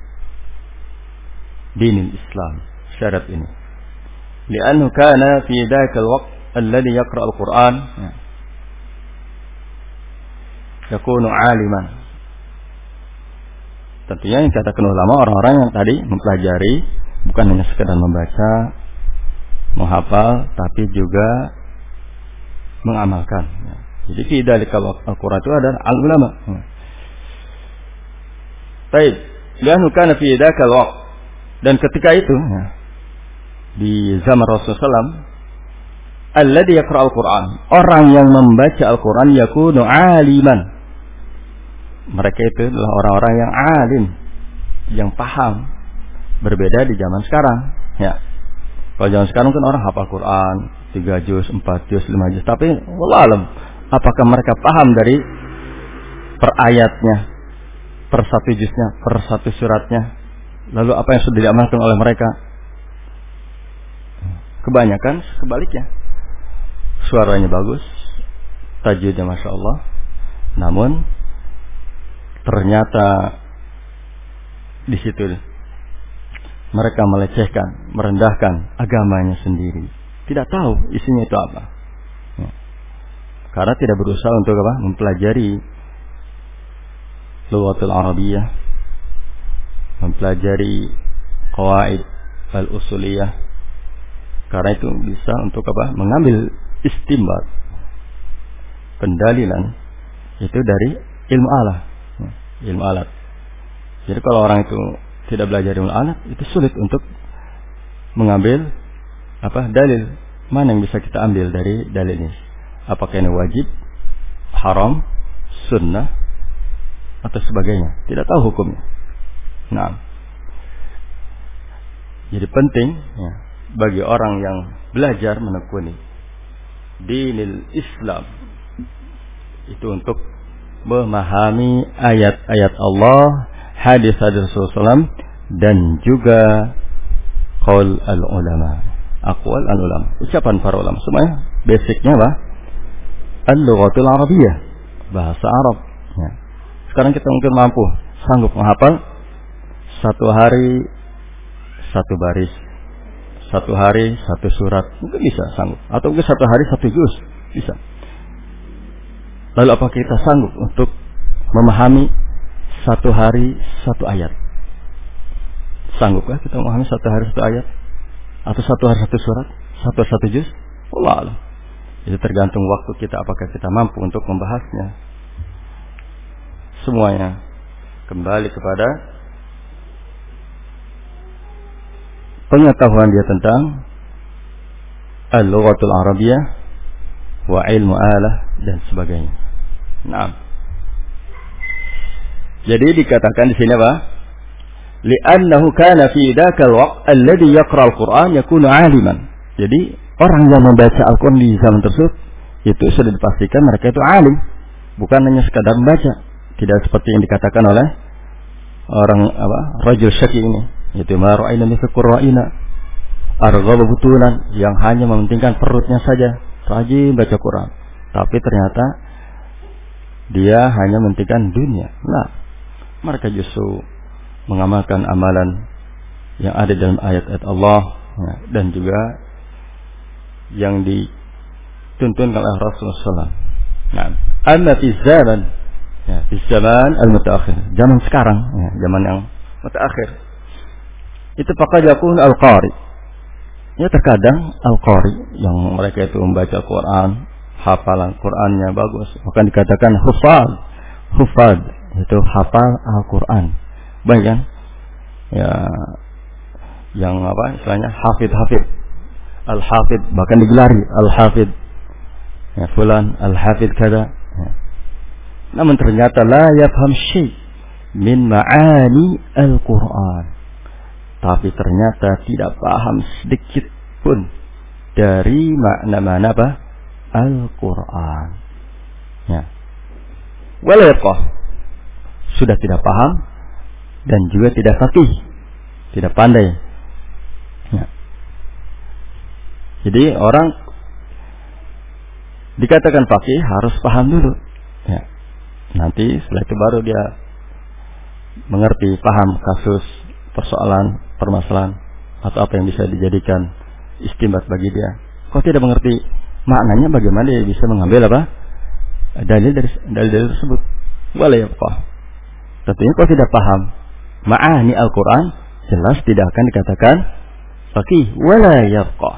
din 1.75 2.15
Islam 2.15 2.53
syarat 2.95 3.27
ini. 3.27 3.47
Lianhu 4.47 4.87
kana 4.91 5.43
fi 5.47 5.55
dzaka 5.67 5.97
al-waqt 5.99 6.29
alladhi 6.59 6.91
yaqra 6.95 7.19
al-Qur'an. 7.19 7.75
Yakunu 10.91 11.27
aliman 11.31 12.03
Tentunya 14.03 14.43
yang 14.43 14.51
katakan 14.51 14.83
ulama 14.83 15.23
orang-orang 15.23 15.53
yang 15.63 15.71
tadi 15.71 15.95
mempelajari 16.03 16.73
bukan 17.31 17.55
hanya 17.55 17.65
sekedar 17.71 17.95
membaca, 17.95 18.51
menghafal, 19.79 20.51
tapi 20.51 20.83
juga 20.91 21.55
mengamalkan. 22.83 23.43
Ya. 23.67 23.75
Jadi 24.13 24.23
tidak 24.27 24.55
di 24.63 24.67
Al-Quran 24.67 25.39
itu 25.39 25.51
adalah 25.51 25.79
al-ulama. 25.87 26.29
Ya. 26.47 26.61
Baik, 28.93 29.15
lianu 29.63 29.87
kana 29.95 30.13
fi 30.19 30.27
dzakal 30.37 30.73
dan 31.63 31.79
ketika 31.79 32.13
itu 32.13 32.35
ya, 32.35 32.63
di 33.79 33.93
zaman 34.21 34.45
Rasulullah 34.45 34.83
SAW 34.83 35.09
alladhi 36.33 36.77
yaqra 36.77 37.07
al-Quran 37.07 37.43
orang 37.71 38.03
yang 38.13 38.27
membaca 38.29 38.83
Al-Quran 38.83 39.33
yakunu 39.33 39.81
aliman 39.81 40.73
mereka 42.09 42.39
itu 42.43 42.67
adalah 42.67 42.91
orang-orang 42.99 43.33
yang 43.39 43.51
alim, 43.53 44.03
yang 44.99 45.09
paham. 45.15 45.71
Berbeda 46.43 46.83
di 46.83 46.99
zaman 46.99 47.21
sekarang. 47.23 47.59
Ya. 48.03 48.13
Kalau 48.99 49.07
zaman 49.07 49.27
sekarang 49.31 49.55
kan 49.55 49.63
orang 49.63 49.81
hafal 49.87 50.07
Quran, 50.11 50.55
3 50.93 51.27
juz, 51.27 51.45
4 51.49 51.89
juz, 51.89 52.03
5 52.05 52.33
juz. 52.37 52.43
Tapi 52.45 52.69
Allah 52.69 53.19
alam, 53.25 53.41
apakah 53.89 54.25
mereka 54.29 54.53
paham 54.61 54.93
dari 54.93 55.17
per 56.37 56.51
ayatnya, 56.69 57.15
per 58.13 58.21
satu 58.29 58.49
juznya, 58.53 58.87
per 59.01 59.15
satu 59.25 59.49
suratnya? 59.57 60.01
Lalu 60.71 60.93
apa 60.95 61.09
yang 61.17 61.23
sudah 61.25 61.39
diamalkan 61.49 61.79
oleh 61.81 61.97
mereka? 61.97 62.27
Kebanyakan 64.63 65.19
sebaliknya. 65.43 65.89
Suaranya 67.11 67.51
bagus, 67.51 67.83
tajwidnya 68.87 69.27
masya 69.27 69.51
Allah, 69.51 69.75
namun 70.55 71.03
ternyata 72.47 73.39
di 74.87 74.95
situ 75.03 75.35
mereka 76.73 77.01
melecehkan, 77.05 77.91
merendahkan 77.91 78.53
agamanya 78.79 79.35
sendiri. 79.43 80.02
Tidak 80.23 80.45
tahu 80.47 80.71
isinya 80.95 81.23
itu 81.27 81.35
apa. 81.35 81.61
Ya. 82.39 82.49
Karena 83.51 83.73
tidak 83.75 83.95
berusaha 83.99 84.33
untuk 84.39 84.55
apa? 84.55 84.73
Mempelajari 84.87 85.49
Lugatul 87.51 87.91
Arabiyah, 87.93 88.45
mempelajari 90.01 90.89
qawaid 91.53 92.01
al-usuliyah. 92.55 93.29
Karena 94.49 94.69
itu 94.73 94.87
bisa 95.05 95.33
untuk 95.43 95.61
apa? 95.65 95.93
Mengambil 95.97 96.49
istimbat 96.81 97.43
pendalilan 99.01 99.75
itu 100.39 100.55
dari 100.55 100.89
ilmu 101.35 101.49
alat. 101.61 101.79
Ya, 102.17 102.29
ilmu 102.71 102.81
alat. 102.81 103.07
Jadi 104.07 104.19
kalau 104.23 104.47
orang 104.47 104.63
itu 104.63 104.79
tidak 105.33 105.51
belajar 105.51 105.73
ilmu 105.77 105.91
alat, 105.91 106.17
itu 106.31 106.43
sulit 106.51 106.71
untuk 106.73 107.03
mengambil 108.13 108.69
apa 109.43 109.67
dalil 109.75 110.07
mana 110.47 110.71
yang 110.71 110.81
bisa 110.81 111.03
kita 111.03 111.19
ambil 111.19 111.51
dari 111.51 111.91
dalil 111.91 112.15
ini. 112.15 112.31
Apakah 112.87 113.19
ini 113.19 113.31
wajib, 113.31 113.65
haram, 114.55 115.03
sunnah, 115.67 116.07
atau 117.23 117.39
sebagainya. 117.39 118.07
Tidak 118.11 118.27
tahu 118.27 118.51
hukumnya. 118.51 118.83
Nah, 119.71 119.95
jadi 122.29 122.47
penting 122.47 122.89
ya, 122.95 123.31
bagi 123.79 124.03
orang 124.03 124.33
yang 124.43 124.57
belajar 124.91 125.39
menekuni 125.39 125.95
dinil 127.03 127.65
Islam 127.73 128.23
itu 129.71 129.85
untuk 129.87 130.19
memahami 130.83 131.87
ayat-ayat 131.95 132.73
Allah, 132.75 133.47
hadis-hadis 133.79 134.51
Rasulullah 134.51 135.07
dan 135.55 136.03
juga 136.03 136.75
qaul 137.63 137.95
al-ulama. 138.03 138.92
Aqwal 139.23 139.63
al-ulama. 139.63 140.19
Ucapan 140.19 140.59
para 140.59 140.75
ulama. 140.75 140.99
Semuanya 140.99 141.47
basicnya 141.63 142.11
apa? 142.19 142.29
Al-lughatul 143.55 144.07
Arabiyah. 144.07 144.55
Bahasa 145.15 145.47
Arab. 145.47 145.77
Ya. 146.19 146.29
Sekarang 146.91 147.15
kita 147.15 147.25
mungkin 147.25 147.53
mampu 147.55 147.83
sanggup 148.27 148.51
menghafal 148.53 148.99
satu 150.03 150.27
hari 150.31 150.83
satu 151.93 152.13
baris, 152.17 152.53
satu 153.53 153.71
hari 153.77 154.17
satu 154.17 154.47
surat, 154.49 154.85
mungkin 154.99 155.21
bisa 155.21 155.43
sanggup. 155.53 155.79
Atau 155.87 156.11
mungkin 156.11 156.25
satu 156.25 156.43
hari 156.43 156.63
satu 156.73 156.87
juz, 156.89 157.13
bisa. 157.53 157.73
Lalu 159.53 159.69
apakah 159.77 159.93
kita 159.93 160.17
sanggup 160.25 160.51
untuk 160.57 160.89
memahami 161.53 162.09
satu 162.83 163.13
hari 163.13 163.55
satu 163.85 164.09
ayat? 164.09 164.33
Sanggupkah 166.01 166.41
kita 166.41 166.57
memahami 166.57 166.89
satu 166.89 167.07
hari 167.07 167.23
satu 167.29 167.41
ayat? 167.45 167.65
Atau 168.43 168.61
satu 168.63 168.83
hari 168.91 168.99
satu 169.07 169.17
surat? 169.19 169.47
Satu 169.83 170.01
satu 170.03 170.25
juz? 170.31 170.47
Allah 170.99 171.13
Allah. 171.23 171.37
Itu 172.03 172.19
tergantung 172.19 172.63
waktu 172.67 172.91
kita 172.99 173.15
apakah 173.15 173.47
kita 173.55 173.67
mampu 173.71 173.95
untuk 174.03 174.19
membahasnya. 174.27 174.87
Semuanya 176.83 177.39
kembali 178.11 178.51
kepada 178.51 178.87
pengetahuan 182.51 183.07
dia 183.07 183.23
tentang 183.23 183.61
al-lughatul 185.31 185.93
arabiyah 186.03 186.41
wa 187.47 187.63
ilmu 187.71 187.95
alah 187.95 188.35
dan 188.67 188.77
sebagainya. 188.91 189.33
Nah. 190.03 190.35
Jadi 192.63 192.95
dikatakan 192.95 193.51
di 193.51 193.55
sini 193.59 193.71
apa? 193.75 193.91
Li'annahu 195.03 195.67
kana 195.75 196.09
fi 196.15 196.31
dzakal 196.31 196.71
waqt 196.71 197.11
alladhi 197.11 197.51
yaqra 197.51 197.91
al-Qur'an 197.91 198.31
yakunu 198.31 198.67
'aliman. 198.71 199.27
Jadi 199.59 199.95
orang 200.19 200.47
yang 200.47 200.63
membaca 200.63 201.01
Al-Qur'an 201.11 201.37
di 201.37 201.59
zaman 201.59 201.83
tersebut 201.83 202.13
itu 202.63 202.85
sudah 202.95 203.11
dipastikan 203.11 203.61
mereka 203.67 203.91
itu 203.91 203.99
alim, 203.99 204.35
bukan 204.95 205.19
hanya 205.27 205.43
sekadar 205.43 205.75
membaca. 205.75 206.23
Tidak 206.55 206.77
seperti 206.87 207.07
yang 207.11 207.21
dikatakan 207.27 207.63
oleh 207.67 207.87
orang 208.87 209.21
apa? 209.35 209.59
Rajul 209.83 210.13
Syaki 210.15 210.39
ini 210.39 210.61
itu 210.93 211.17
ma 211.17 211.33
ra'ayna 211.33 211.65
mithla 211.65 211.89
qurra'ina 211.89 212.43
arghaba 213.41 213.81
yang 214.53 214.75
hanya 214.85 215.05
mementingkan 215.09 215.57
perutnya 215.57 215.97
saja 216.05 216.37
rajin 216.69 217.17
baca 217.17 217.33
Quran 217.33 217.67
tapi 218.13 218.37
ternyata 218.37 218.85
dia 220.29 220.69
hanya 220.69 220.97
mementingkan 221.01 221.49
dunia 221.49 221.89
nah 222.05 222.27
mereka 223.01 223.33
justru 223.33 223.81
mengamalkan 224.49 225.07
amalan 225.07 225.67
yang 226.41 226.53
ada 226.57 226.73
dalam 226.73 226.97
ayat-ayat 226.99 227.43
Allah 227.45 227.81
ya, 228.17 228.33
dan 228.51 228.65
juga 228.73 228.99
yang 230.53 230.85
dituntun 230.85 232.33
oleh 232.33 232.53
Rasulullah 232.59 232.99
SAW. 232.99 233.31
Nah, 233.93 234.07
amma 234.49 234.73
fi 234.77 234.87
zaman 235.05 235.39
ya, 236.09 236.17
fi 236.27 236.35
zaman 236.49 236.89
al-mutaakhir, 236.97 237.77
zaman 237.77 237.97
sekarang, 238.09 238.37
ya, 238.37 238.69
zaman 238.81 239.01
yang 239.05 239.19
mutaakhir 239.61 240.09
itu 241.33 241.51
pakal 241.57 241.81
yakun 241.81 242.17
al-qari. 242.21 242.71
Ya 243.73 243.89
terkadang 243.89 244.53
al-qari 244.53 245.13
yang 245.41 245.73
mereka 245.73 246.05
itu 246.05 246.21
membaca 246.21 246.61
Quran, 246.61 247.25
hafalan 247.57 248.13
Qurannya 248.21 248.69
bagus, 248.75 249.17
bahkan 249.25 249.49
dikatakan 249.49 249.97
hufad. 250.03 250.49
Hufad 251.13 251.57
itu 251.93 252.17
hafal 252.25 252.69
Al-Quran. 252.97 253.53
Baik 254.03 254.23
kan? 254.23 254.39
Ya 255.33 255.51
yang 256.93 257.25
apa 257.25 257.57
istilahnya 257.57 257.89
hafid 257.89 258.29
hafid 258.29 258.63
al 259.49 259.57
hafid 259.65 260.01
bahkan 260.13 260.37
digelari 260.45 260.77
al 260.93 261.09
hafid 261.09 261.49
ya 262.53 262.69
fulan 262.77 263.17
al 263.17 263.33
hafid 263.33 263.73
kada 263.73 264.13
ya. 264.13 264.49
namun 265.57 265.73
ternyata 265.73 266.21
la 266.21 266.53
yafham 266.53 266.91
syai 267.09 267.33
min 267.97 268.29
ma'ani 268.29 269.17
al 269.33 269.57
Quran 269.65 270.25
tapi 271.23 271.49
ternyata 271.49 272.21
tidak 272.29 272.61
paham 272.61 273.01
sedikit 273.23 273.65
pun 274.05 274.27
dari 274.93 275.55
makna-makna 275.55 276.35
apa? 276.35 276.47
Al-Quran. 277.15 278.27
Ya. 279.31 279.47
Walayaqah. 280.67 281.17
Sudah 282.35 282.59
tidak 282.59 282.83
paham 282.83 283.23
dan 284.03 284.21
juga 284.31 284.51
tidak 284.51 284.75
fakih. 284.79 285.09
Tidak 285.93 286.11
pandai. 286.11 286.47
Ya. 287.71 287.85
Jadi 289.87 290.03
orang 290.15 290.47
dikatakan 292.57 293.03
fakih 293.07 293.39
harus 293.41 293.73
paham 293.81 294.05
dulu. 294.11 294.31
Ya. 294.89 295.01
Nanti 295.73 296.19
setelah 296.21 296.43
itu 296.43 296.55
baru 296.55 296.79
dia 296.85 297.01
mengerti, 298.49 298.97
paham 298.97 299.29
kasus, 299.37 299.85
persoalan, 300.33 300.97
permasalahan 301.21 301.77
atau 302.23 302.39
apa 302.47 302.53
yang 302.57 302.65
bisa 302.65 302.87
dijadikan 302.89 303.53
istimbat 304.01 304.47
bagi 304.49 304.73
dia. 304.73 304.89
Kok 305.29 305.43
tidak 305.45 305.61
mengerti 305.61 306.01
maknanya 306.43 306.87
bagaimana 306.91 307.27
dia 307.29 307.43
bisa 307.45 307.63
mengambil 307.69 308.09
apa? 308.09 308.21
dalil 309.13 309.53
dari 309.53 309.69
dalil-dalil 309.93 310.27
tersebut. 310.33 310.59
Wala 311.21 311.37
yafqah. 311.37 311.75
Tentunya 312.65 312.93
kalau 312.97 313.09
tidak 313.13 313.29
paham 313.29 313.61
ma'ani 314.27 314.73
Al-Qur'an 314.75 315.25
jelas 315.67 315.97
tidak 316.03 316.25
akan 316.31 316.43
dikatakan 316.51 316.95
faqih 317.73 318.05
wala 318.19 318.63
yafqah. 318.67 319.15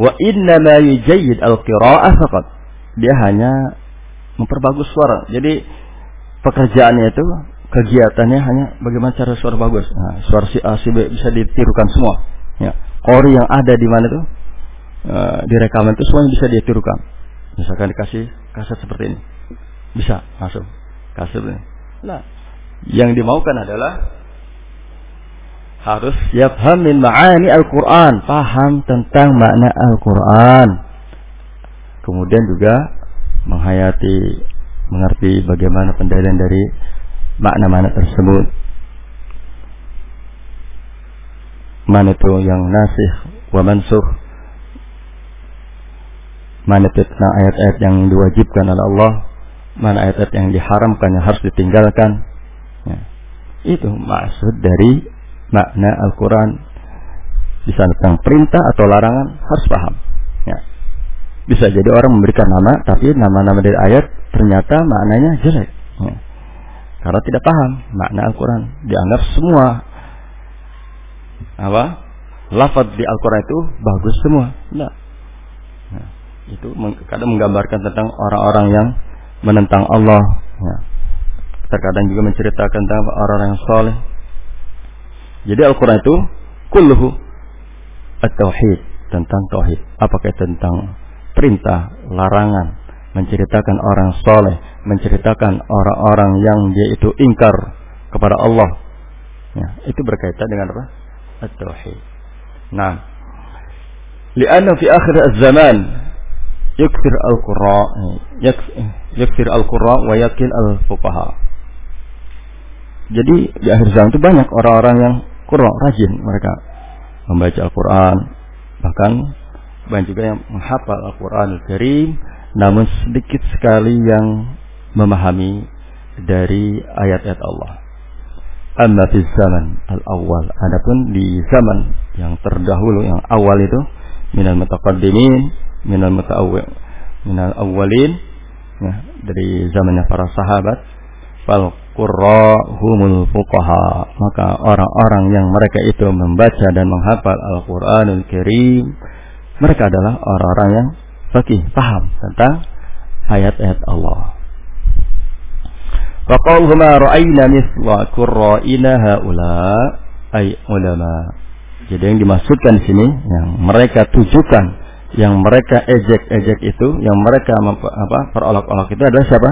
Wa 0.00 0.16
inna 0.16 0.56
ma 0.60 0.76
yujayyid 0.80 1.44
al-qira'ah 1.44 2.12
faqat. 2.16 2.44
Dia 2.96 3.14
hanya 3.28 3.76
memperbagus 4.40 4.88
suara. 4.90 5.28
Jadi 5.28 5.60
pekerjaannya 6.40 7.06
itu 7.12 7.24
kegiatannya 7.70 8.38
hanya 8.40 8.64
bagaimana 8.82 9.14
cara 9.14 9.36
suara 9.38 9.54
bagus. 9.60 9.86
Nah, 9.92 10.24
suara 10.26 10.46
si 10.50 10.58
A, 10.58 10.74
si 10.80 10.90
B 10.90 11.06
bisa 11.12 11.28
ditirukan 11.30 11.86
semua. 11.94 12.14
Ya. 12.58 12.72
Kori 13.00 13.32
yang 13.32 13.48
ada 13.48 13.74
di 13.76 13.88
mana 13.88 14.06
tuh 14.08 14.24
uh, 15.08 15.40
di 15.46 15.54
itu 15.56 16.02
semuanya 16.10 16.30
bisa 16.34 16.46
ditirukan. 16.50 16.98
Misalkan 17.56 17.92
dikasih 17.92 18.24
kaset 18.56 18.78
seperti 18.80 19.14
ini, 19.14 19.18
bisa 19.96 20.24
masuk 20.40 20.64
kaset 21.16 21.40
ini. 21.44 21.60
Nah, 22.04 22.20
yang 22.88 23.12
dimaukan 23.12 23.56
adalah 23.60 24.14
harus 25.80 26.16
yafham 26.36 26.84
min 26.84 27.00
ma'ani 27.00 27.48
Al-Quran. 27.48 28.24
Paham 28.24 28.84
tentang 28.84 29.36
makna 29.36 29.68
Al-Quran. 29.72 30.68
Kemudian 32.04 32.42
juga 32.56 32.74
menghayati 33.48 34.16
mengerti 34.90 35.44
bagaimana 35.44 35.96
pendalilan 35.96 36.36
dari 36.36 36.62
makna-makna 37.40 37.92
tersebut. 37.96 38.44
Mana 41.90 42.14
itu 42.14 42.32
yang 42.44 42.70
nasih 42.70 43.10
wa 43.50 43.62
mansuh 43.66 44.04
mana 46.70 46.86
ayat-ayat 46.86 47.76
yang 47.82 48.06
diwajibkan 48.06 48.62
oleh 48.62 48.84
Allah? 48.94 49.12
Mana 49.80 50.06
ayat-ayat 50.06 50.32
yang 50.38 50.46
diharamkan 50.54 51.08
yang 51.18 51.24
harus 51.24 51.42
ditinggalkan. 51.42 52.29
Itu 53.64 53.88
maksud 53.88 54.54
dari 54.60 55.04
makna 55.52 55.90
Al-Quran. 56.08 56.50
Bisa 57.68 57.84
tentang 57.84 58.16
perintah 58.24 58.62
atau 58.72 58.84
larangan 58.88 59.26
harus 59.36 59.66
paham. 59.68 59.94
Ya. 60.48 60.58
bisa 61.44 61.68
jadi 61.68 61.84
orang 61.92 62.16
memberikan 62.16 62.48
nama 62.48 62.80
tapi 62.86 63.12
nama-nama 63.12 63.60
dari 63.60 63.76
ayat 63.76 64.08
ternyata 64.32 64.80
maknanya 64.80 65.30
jelek. 65.44 65.68
Ya. 66.00 66.14
karena 67.04 67.20
tidak 67.20 67.42
paham 67.44 67.70
makna 67.92 68.20
Al-Quran. 68.32 68.62
Dianggap 68.88 69.20
semua 69.36 69.66
apa 71.60 71.84
lafaz 72.52 72.86
di 72.96 73.04
Al-Quran 73.04 73.40
itu 73.44 73.58
bagus 73.84 74.14
semua. 74.24 74.46
Nah, 74.72 74.92
nah 75.92 76.06
itu 76.48 76.68
kadang 77.06 77.36
menggambarkan 77.36 77.80
tentang 77.84 78.08
orang-orang 78.08 78.66
yang 78.72 78.86
menentang 79.44 79.84
Allah. 79.88 80.22
Ya. 80.60 80.76
Terkadang 81.70 82.10
juga 82.10 82.26
menceritakan 82.28 82.82
tentang 82.82 83.00
orang-orang 83.06 83.48
yang 83.54 83.62
soleh 83.70 83.96
jadi 85.48 85.72
Al-Quran 85.72 86.04
itu 86.04 86.14
kulluhu 86.68 87.16
at-tauhid 88.20 88.80
tentang 89.08 89.42
tauhid. 89.48 89.80
Apakah 89.96 90.32
tentang 90.36 91.00
perintah 91.32 91.96
larangan 92.12 92.76
menceritakan 93.16 93.76
orang 93.80 94.10
soleh 94.20 94.56
menceritakan 94.84 95.64
orang-orang 95.64 96.32
yang 96.44 96.58
dia 96.76 96.86
itu 96.94 97.08
ingkar 97.16 97.56
kepada 98.12 98.36
Allah. 98.36 98.68
Ya, 99.56 99.68
itu 99.88 100.00
berkaitan 100.04 100.46
dengan 100.46 100.76
apa? 100.76 100.84
At-tauhid. 101.48 101.98
Nah 102.76 103.00
lianna 104.36 104.76
fi 104.76 104.86
akhir 104.86 105.14
az-zaman 105.32 105.76
yakfir 106.78 107.14
al-qurra 107.34 107.80
yakfir 109.16 109.48
al-qurra 109.50 110.06
wa 110.06 110.14
yakil 110.14 110.46
al-fuqaha 110.46 111.49
jadi 113.10 113.36
di 113.58 113.68
akhir 113.68 113.88
zaman 113.90 114.10
itu 114.14 114.20
banyak 114.22 114.48
orang-orang 114.48 114.96
yang 115.02 115.14
kurang 115.50 115.74
rajin 115.82 116.12
mereka 116.22 116.52
membaca 117.26 117.58
Al-Quran. 117.66 118.16
Bahkan 118.80 119.12
banyak 119.90 120.06
juga 120.06 120.22
yang 120.34 120.38
menghafal 120.46 120.98
Al-Quran 121.10 121.48
Al-Karim 121.58 122.08
namun 122.54 122.86
sedikit 123.02 123.42
sekali 123.54 123.94
yang 123.94 124.54
memahami 124.94 125.66
dari 126.22 126.78
ayat-ayat 126.82 127.38
Allah. 127.38 127.70
Amma 128.78 129.04
fi 129.10 129.18
zaman 129.18 129.64
al-awwal. 129.90 130.46
Adapun 130.46 131.10
di 131.10 131.42
zaman 131.50 131.78
yang 132.18 132.38
terdahulu 132.42 133.06
yang 133.06 133.20
awal 133.26 133.58
itu 133.58 133.80
minal 134.38 134.54
mutaqaddimin 134.54 135.50
minal 135.84 136.14
mutaawwil 136.14 136.66
minal 137.26 137.52
awwalin 137.56 138.16
ya, 138.80 138.92
dari 139.26 139.68
zamannya 139.74 140.04
para 140.06 140.26
sahabat 140.32 140.78
fal 141.44 141.74
qurra 142.00 142.56
humul 142.80 143.28
fuqaha. 143.28 144.16
Maka 144.16 144.56
orang-orang 144.64 145.36
yang 145.36 145.46
mereka 145.52 145.84
itu 145.84 146.08
membaca 146.08 146.66
dan 146.72 146.88
menghafal 146.88 147.36
Al-Qur'anul 147.36 148.24
Karim 148.24 148.96
mereka 149.60 149.92
adalah 149.92 150.16
orang-orang 150.16 150.68
yang 150.72 150.88
fakih 151.36 151.60
paham 151.76 152.08
tentang 152.16 152.64
ayat-ayat 153.28 153.84
Allah. 153.84 154.32
Faqaluhu 156.24 156.72
ma 156.80 156.96
ra'ayna 156.96 157.44
mithla 157.52 158.08
qurra'ina 158.16 158.92
haula 158.96 159.60
ay 160.32 160.56
ulama. 160.64 161.36
Jadi 161.92 162.02
yang 162.08 162.18
dimaksudkan 162.24 162.80
di 162.80 162.82
sini 162.88 163.04
yang 163.04 163.60
mereka 163.60 164.08
tujukan 164.08 164.64
yang 165.18 165.42
mereka 165.42 165.82
ejek-ejek 165.90 166.58
itu 166.62 166.88
yang 167.02 167.16
mereka 167.26 167.50
apa 167.50 168.30
perolok-olok 168.30 168.88
itu 168.94 169.02
adalah 169.02 169.26
siapa 169.26 169.50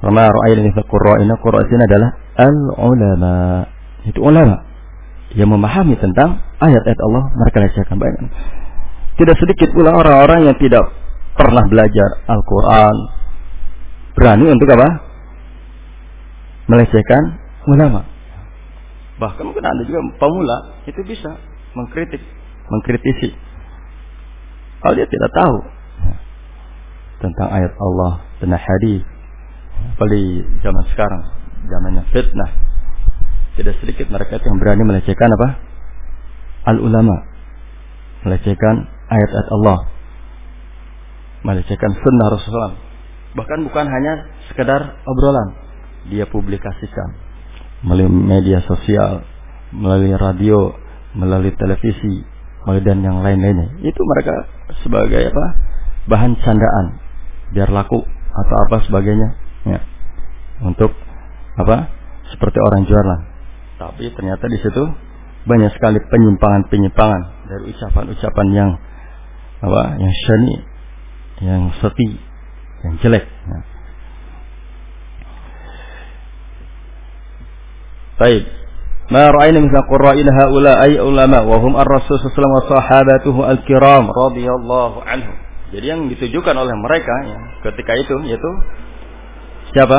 Rama 0.00 0.24
ra'ayna 0.32 0.64
mithla 0.64 0.82
qurra'ina 0.88 1.34
qurra 1.44 1.68
sini 1.68 1.84
adalah 1.84 2.10
al-ulama. 2.40 3.68
Itu 4.08 4.24
ulama 4.24 4.64
yang 5.36 5.52
memahami 5.52 5.94
tentang 6.00 6.40
ayat-ayat 6.56 7.00
Allah 7.04 7.24
mereka 7.36 7.56
lecehkan 7.68 8.00
banyak. 8.00 8.32
Tidak 9.20 9.36
sedikit 9.36 9.68
pula 9.76 9.92
orang-orang 9.92 10.48
yang 10.48 10.56
tidak 10.56 10.88
pernah 11.36 11.64
belajar 11.68 12.24
Al-Qur'an 12.24 12.96
berani 14.16 14.46
untuk 14.48 14.68
apa? 14.72 14.88
Melecehkan 16.72 17.22
ulama. 17.68 18.08
Bahkan 19.20 19.42
mungkin 19.44 19.64
Anda 19.68 19.84
juga 19.84 20.00
pemula 20.16 20.80
itu 20.88 21.00
bisa 21.04 21.36
mengkritik, 21.76 22.24
mengkritisi. 22.72 23.36
Kalau 24.80 24.96
dia 24.96 25.04
tidak 25.04 25.30
tahu 25.36 25.56
tentang 27.20 27.48
ayat 27.52 27.72
Allah 27.76 28.24
dan 28.40 28.56
hadis 28.56 29.04
apalagi 29.96 30.44
zaman 30.64 30.84
sekarang. 30.92 31.22
Zamannya 31.68 32.04
fitnah. 32.10 32.50
Tidak 33.58 33.74
sedikit 33.84 34.08
mereka 34.08 34.40
yang 34.40 34.56
berani 34.56 34.82
melecehkan 34.88 35.28
apa? 35.28 35.48
Al 36.70 36.80
ulama 36.80 37.30
melecehkan 38.24 38.88
ayat-ayat 39.08 39.48
Allah. 39.60 39.78
Melecehkan 41.40 41.92
sunnah 41.96 42.28
Rasulullah. 42.32 42.74
Bahkan 43.32 43.58
bukan 43.64 43.86
hanya 43.88 44.28
sekedar 44.52 45.00
obrolan. 45.08 45.56
Dia 46.12 46.28
publikasikan. 46.28 47.16
Melalui 47.84 48.12
media 48.12 48.60
sosial. 48.64 49.24
Melalui 49.72 50.12
radio. 50.16 50.76
Melalui 51.16 51.52
televisi. 51.56 52.24
Melalui 52.64 52.84
dan 52.84 53.00
yang 53.00 53.24
lain-lainnya. 53.24 53.80
Itu 53.80 54.00
mereka 54.04 54.34
sebagai 54.84 55.32
apa? 55.32 55.46
Bahan 56.12 56.36
candaan. 56.44 57.00
Biar 57.56 57.72
laku 57.72 58.04
atau 58.30 58.56
apa 58.68 58.86
sebagainya 58.86 59.49
ya, 59.66 59.80
untuk 60.64 60.92
apa 61.60 61.92
seperti 62.30 62.58
orang 62.62 62.86
jualan 62.86 63.20
tapi 63.80 64.12
ternyata 64.12 64.44
di 64.44 64.60
situ 64.60 64.84
banyak 65.48 65.72
sekali 65.72 65.96
penyimpangan-penyimpangan 66.04 67.22
dari 67.48 67.72
ucapan-ucapan 67.72 68.46
yang 68.52 68.70
apa 69.64 69.82
yang 69.96 70.12
syani 70.12 70.54
yang 71.40 71.62
seti 71.80 72.20
yang 72.84 72.94
jelek 73.00 73.24
ya. 73.24 73.58
Baik. 78.20 78.44
Ma 79.08 79.32
ra'ayna 79.32 79.64
misal 79.64 79.88
qurra'in 79.88 80.28
haula 80.28 80.76
ay 80.84 81.00
ulama 81.00 81.40
wa 81.40 81.56
hum 81.56 81.72
ar-rasul 81.72 82.20
sallallahu 82.20 82.68
wa 82.68 82.68
sahabatuhu 82.68 83.40
al-kiram 83.48 84.12
radhiyallahu 84.12 85.00
anhum. 85.08 85.36
Jadi 85.72 85.86
yang 85.88 86.04
ditujukan 86.12 86.52
oleh 86.52 86.76
mereka 86.76 87.14
ya, 87.24 87.40
ketika 87.64 87.96
itu 87.96 88.28
yaitu 88.28 88.50
Siapa? 89.70 89.98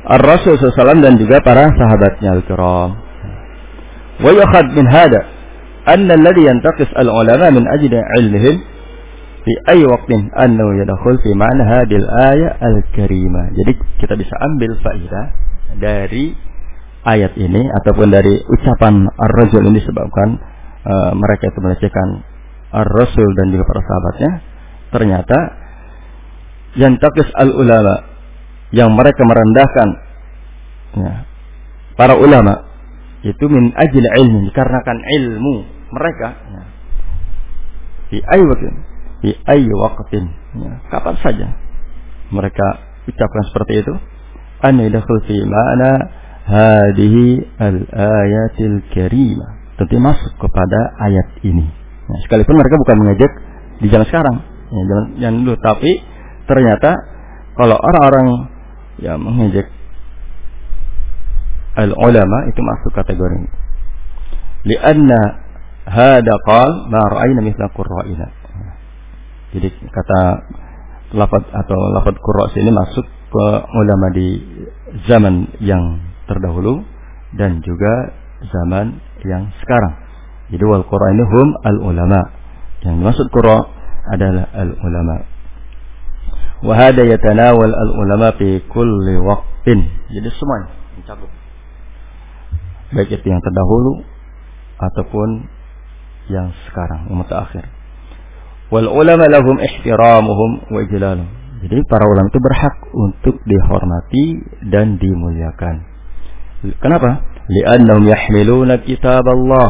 Ar-Rasul 0.00 0.56
SAW 0.56 1.04
dan 1.04 1.20
juga 1.20 1.44
para 1.44 1.68
sahabatnya 1.70 2.40
al-kiram. 2.40 2.90
Wa 4.20 4.32
min 4.72 4.86
hada 4.88 5.20
anna 5.88 6.12
alladhi 6.16 6.44
yantaqis 6.48 6.88
al-ulama 6.96 7.52
min 7.52 7.64
ajli 7.68 7.96
ilmihim 8.20 8.56
fi 9.44 9.52
ay 9.72 9.80
waqtin 9.84 10.28
annahu 10.36 10.76
yadkhul 10.76 11.16
fi 11.24 11.30
ma'na 11.36 11.62
hadhihi 11.68 12.00
al-aya 12.00 12.48
al-karimah. 12.60 13.52
Jadi 13.56 13.72
kita 14.00 14.14
bisa 14.16 14.34
ambil 14.40 14.76
faidah 14.80 15.24
dari 15.80 16.32
ayat 17.04 17.32
ini 17.36 17.62
ataupun 17.80 18.08
dari 18.12 18.40
ucapan 18.44 19.08
ar-rajul 19.08 19.64
ini 19.68 19.80
disebabkan 19.80 20.28
uh, 20.84 21.12
mereka 21.16 21.48
itu 21.48 21.58
melecehkan 21.64 22.08
ar-rasul 22.70 23.28
dan 23.40 23.46
juga 23.50 23.64
para 23.66 23.80
sahabatnya 23.82 24.30
ternyata 24.92 25.38
yantaqis 26.76 27.28
al-ulama 27.34 28.09
yang 28.70 28.94
mereka 28.94 29.22
merendahkan. 29.26 29.88
Ya, 30.90 31.12
para 31.94 32.18
ulama 32.18 32.66
itu 33.22 33.44
min 33.46 33.70
ajil 33.76 34.04
ilmi 34.18 34.50
dikarenakan 34.50 34.98
ilmu 34.98 35.54
mereka 35.94 36.28
ya. 36.50 36.62
di 38.10 38.18
ayu 38.26 38.44
waktin 38.50 38.74
di 39.20 39.30
ya, 40.58 40.72
kapan 40.90 41.14
saja 41.22 41.46
mereka 42.34 42.66
ucapkan 43.06 43.44
seperti 43.52 43.86
itu 43.86 43.94
an 44.66 44.82
yadkhul 44.82 45.22
fi 45.30 45.36
ma'na 45.46 45.92
hadhihi 46.50 47.26
al-ayatil 47.60 48.82
karimah 48.90 49.60
tentu 49.80 49.96
masuk 49.96 50.36
kepada 50.36 50.92
ayat 51.08 51.40
ini. 51.40 51.64
Ya, 52.04 52.16
sekalipun 52.28 52.52
mereka 52.52 52.76
bukan 52.76 52.96
mengejek 53.00 53.32
di 53.80 53.88
zaman 53.88 54.06
sekarang 54.12 54.36
ya, 54.68 54.82
yang 55.24 55.40
dulu. 55.40 55.56
Tapi 55.56 56.04
ternyata 56.44 56.92
kalau 57.56 57.80
orang-orang 57.80 58.52
ya 59.00 59.16
mengejek 59.16 59.68
al 61.76 61.90
ulama 61.96 62.38
itu 62.50 62.60
masuk 62.60 62.92
kategori 62.92 63.34
ini. 63.40 63.50
Lianna 64.68 65.20
hada 65.88 66.34
qal 66.44 66.70
ma 66.92 67.00
ra'ayna 67.08 67.40
mithla 67.40 67.72
qurra'ina. 67.72 68.26
Jadi 69.50 69.68
kata 69.90 70.20
lafaz 71.16 71.42
atau 71.50 71.78
lafaz 71.96 72.14
qurra 72.22 72.54
ini 72.54 72.70
masuk 72.70 73.02
ke 73.30 73.46
ulama 73.74 74.06
di 74.14 74.28
zaman 75.06 75.46
yang 75.62 76.02
terdahulu 76.26 76.82
dan 77.34 77.62
juga 77.62 78.14
zaman 78.50 78.98
yang 79.26 79.50
sekarang. 79.62 79.94
Jadi 80.50 80.64
wal 80.66 80.86
qura 80.86 81.14
ini 81.14 81.24
hum 81.26 81.48
al 81.62 81.78
ulama. 81.82 82.20
Yang 82.82 82.94
dimaksud 82.98 83.26
qura 83.30 83.58
adalah 84.10 84.50
al 84.54 84.70
ulama. 84.74 85.29
Wa 86.60 86.74
hada 86.76 87.02
yatanawal 87.08 87.72
al 87.72 87.90
ulama 87.96 88.36
fi 88.36 88.60
kulli 88.68 89.16
waqtin. 89.20 89.80
Jadi 90.12 90.28
semuanya 90.36 90.68
mencakup. 91.00 91.30
Baik 92.90 93.10
itu 93.16 93.26
yang 93.30 93.40
terdahulu 93.40 94.02
ataupun 94.80 95.28
yang 96.28 96.52
sekarang, 96.68 97.08
yang 97.08 97.22
mutaakhir. 97.22 97.64
Wal 98.70 98.86
ulama 98.86 99.26
lahum 99.26 99.56
ihtiramuhum 99.58 100.50
wa 100.70 100.80
ijlaluhum. 100.84 101.30
Jadi 101.60 101.76
para 101.90 102.08
ulama 102.08 102.32
itu 102.32 102.40
berhak 102.40 102.76
untuk 102.96 103.36
dihormati 103.44 104.24
dan 104.72 104.96
dimuliakan. 104.96 105.84
Kenapa? 106.80 107.24
Li'annahum 107.52 108.04
yahmiluna 108.08 108.80
kitab 108.80 109.24
Allah 109.24 109.68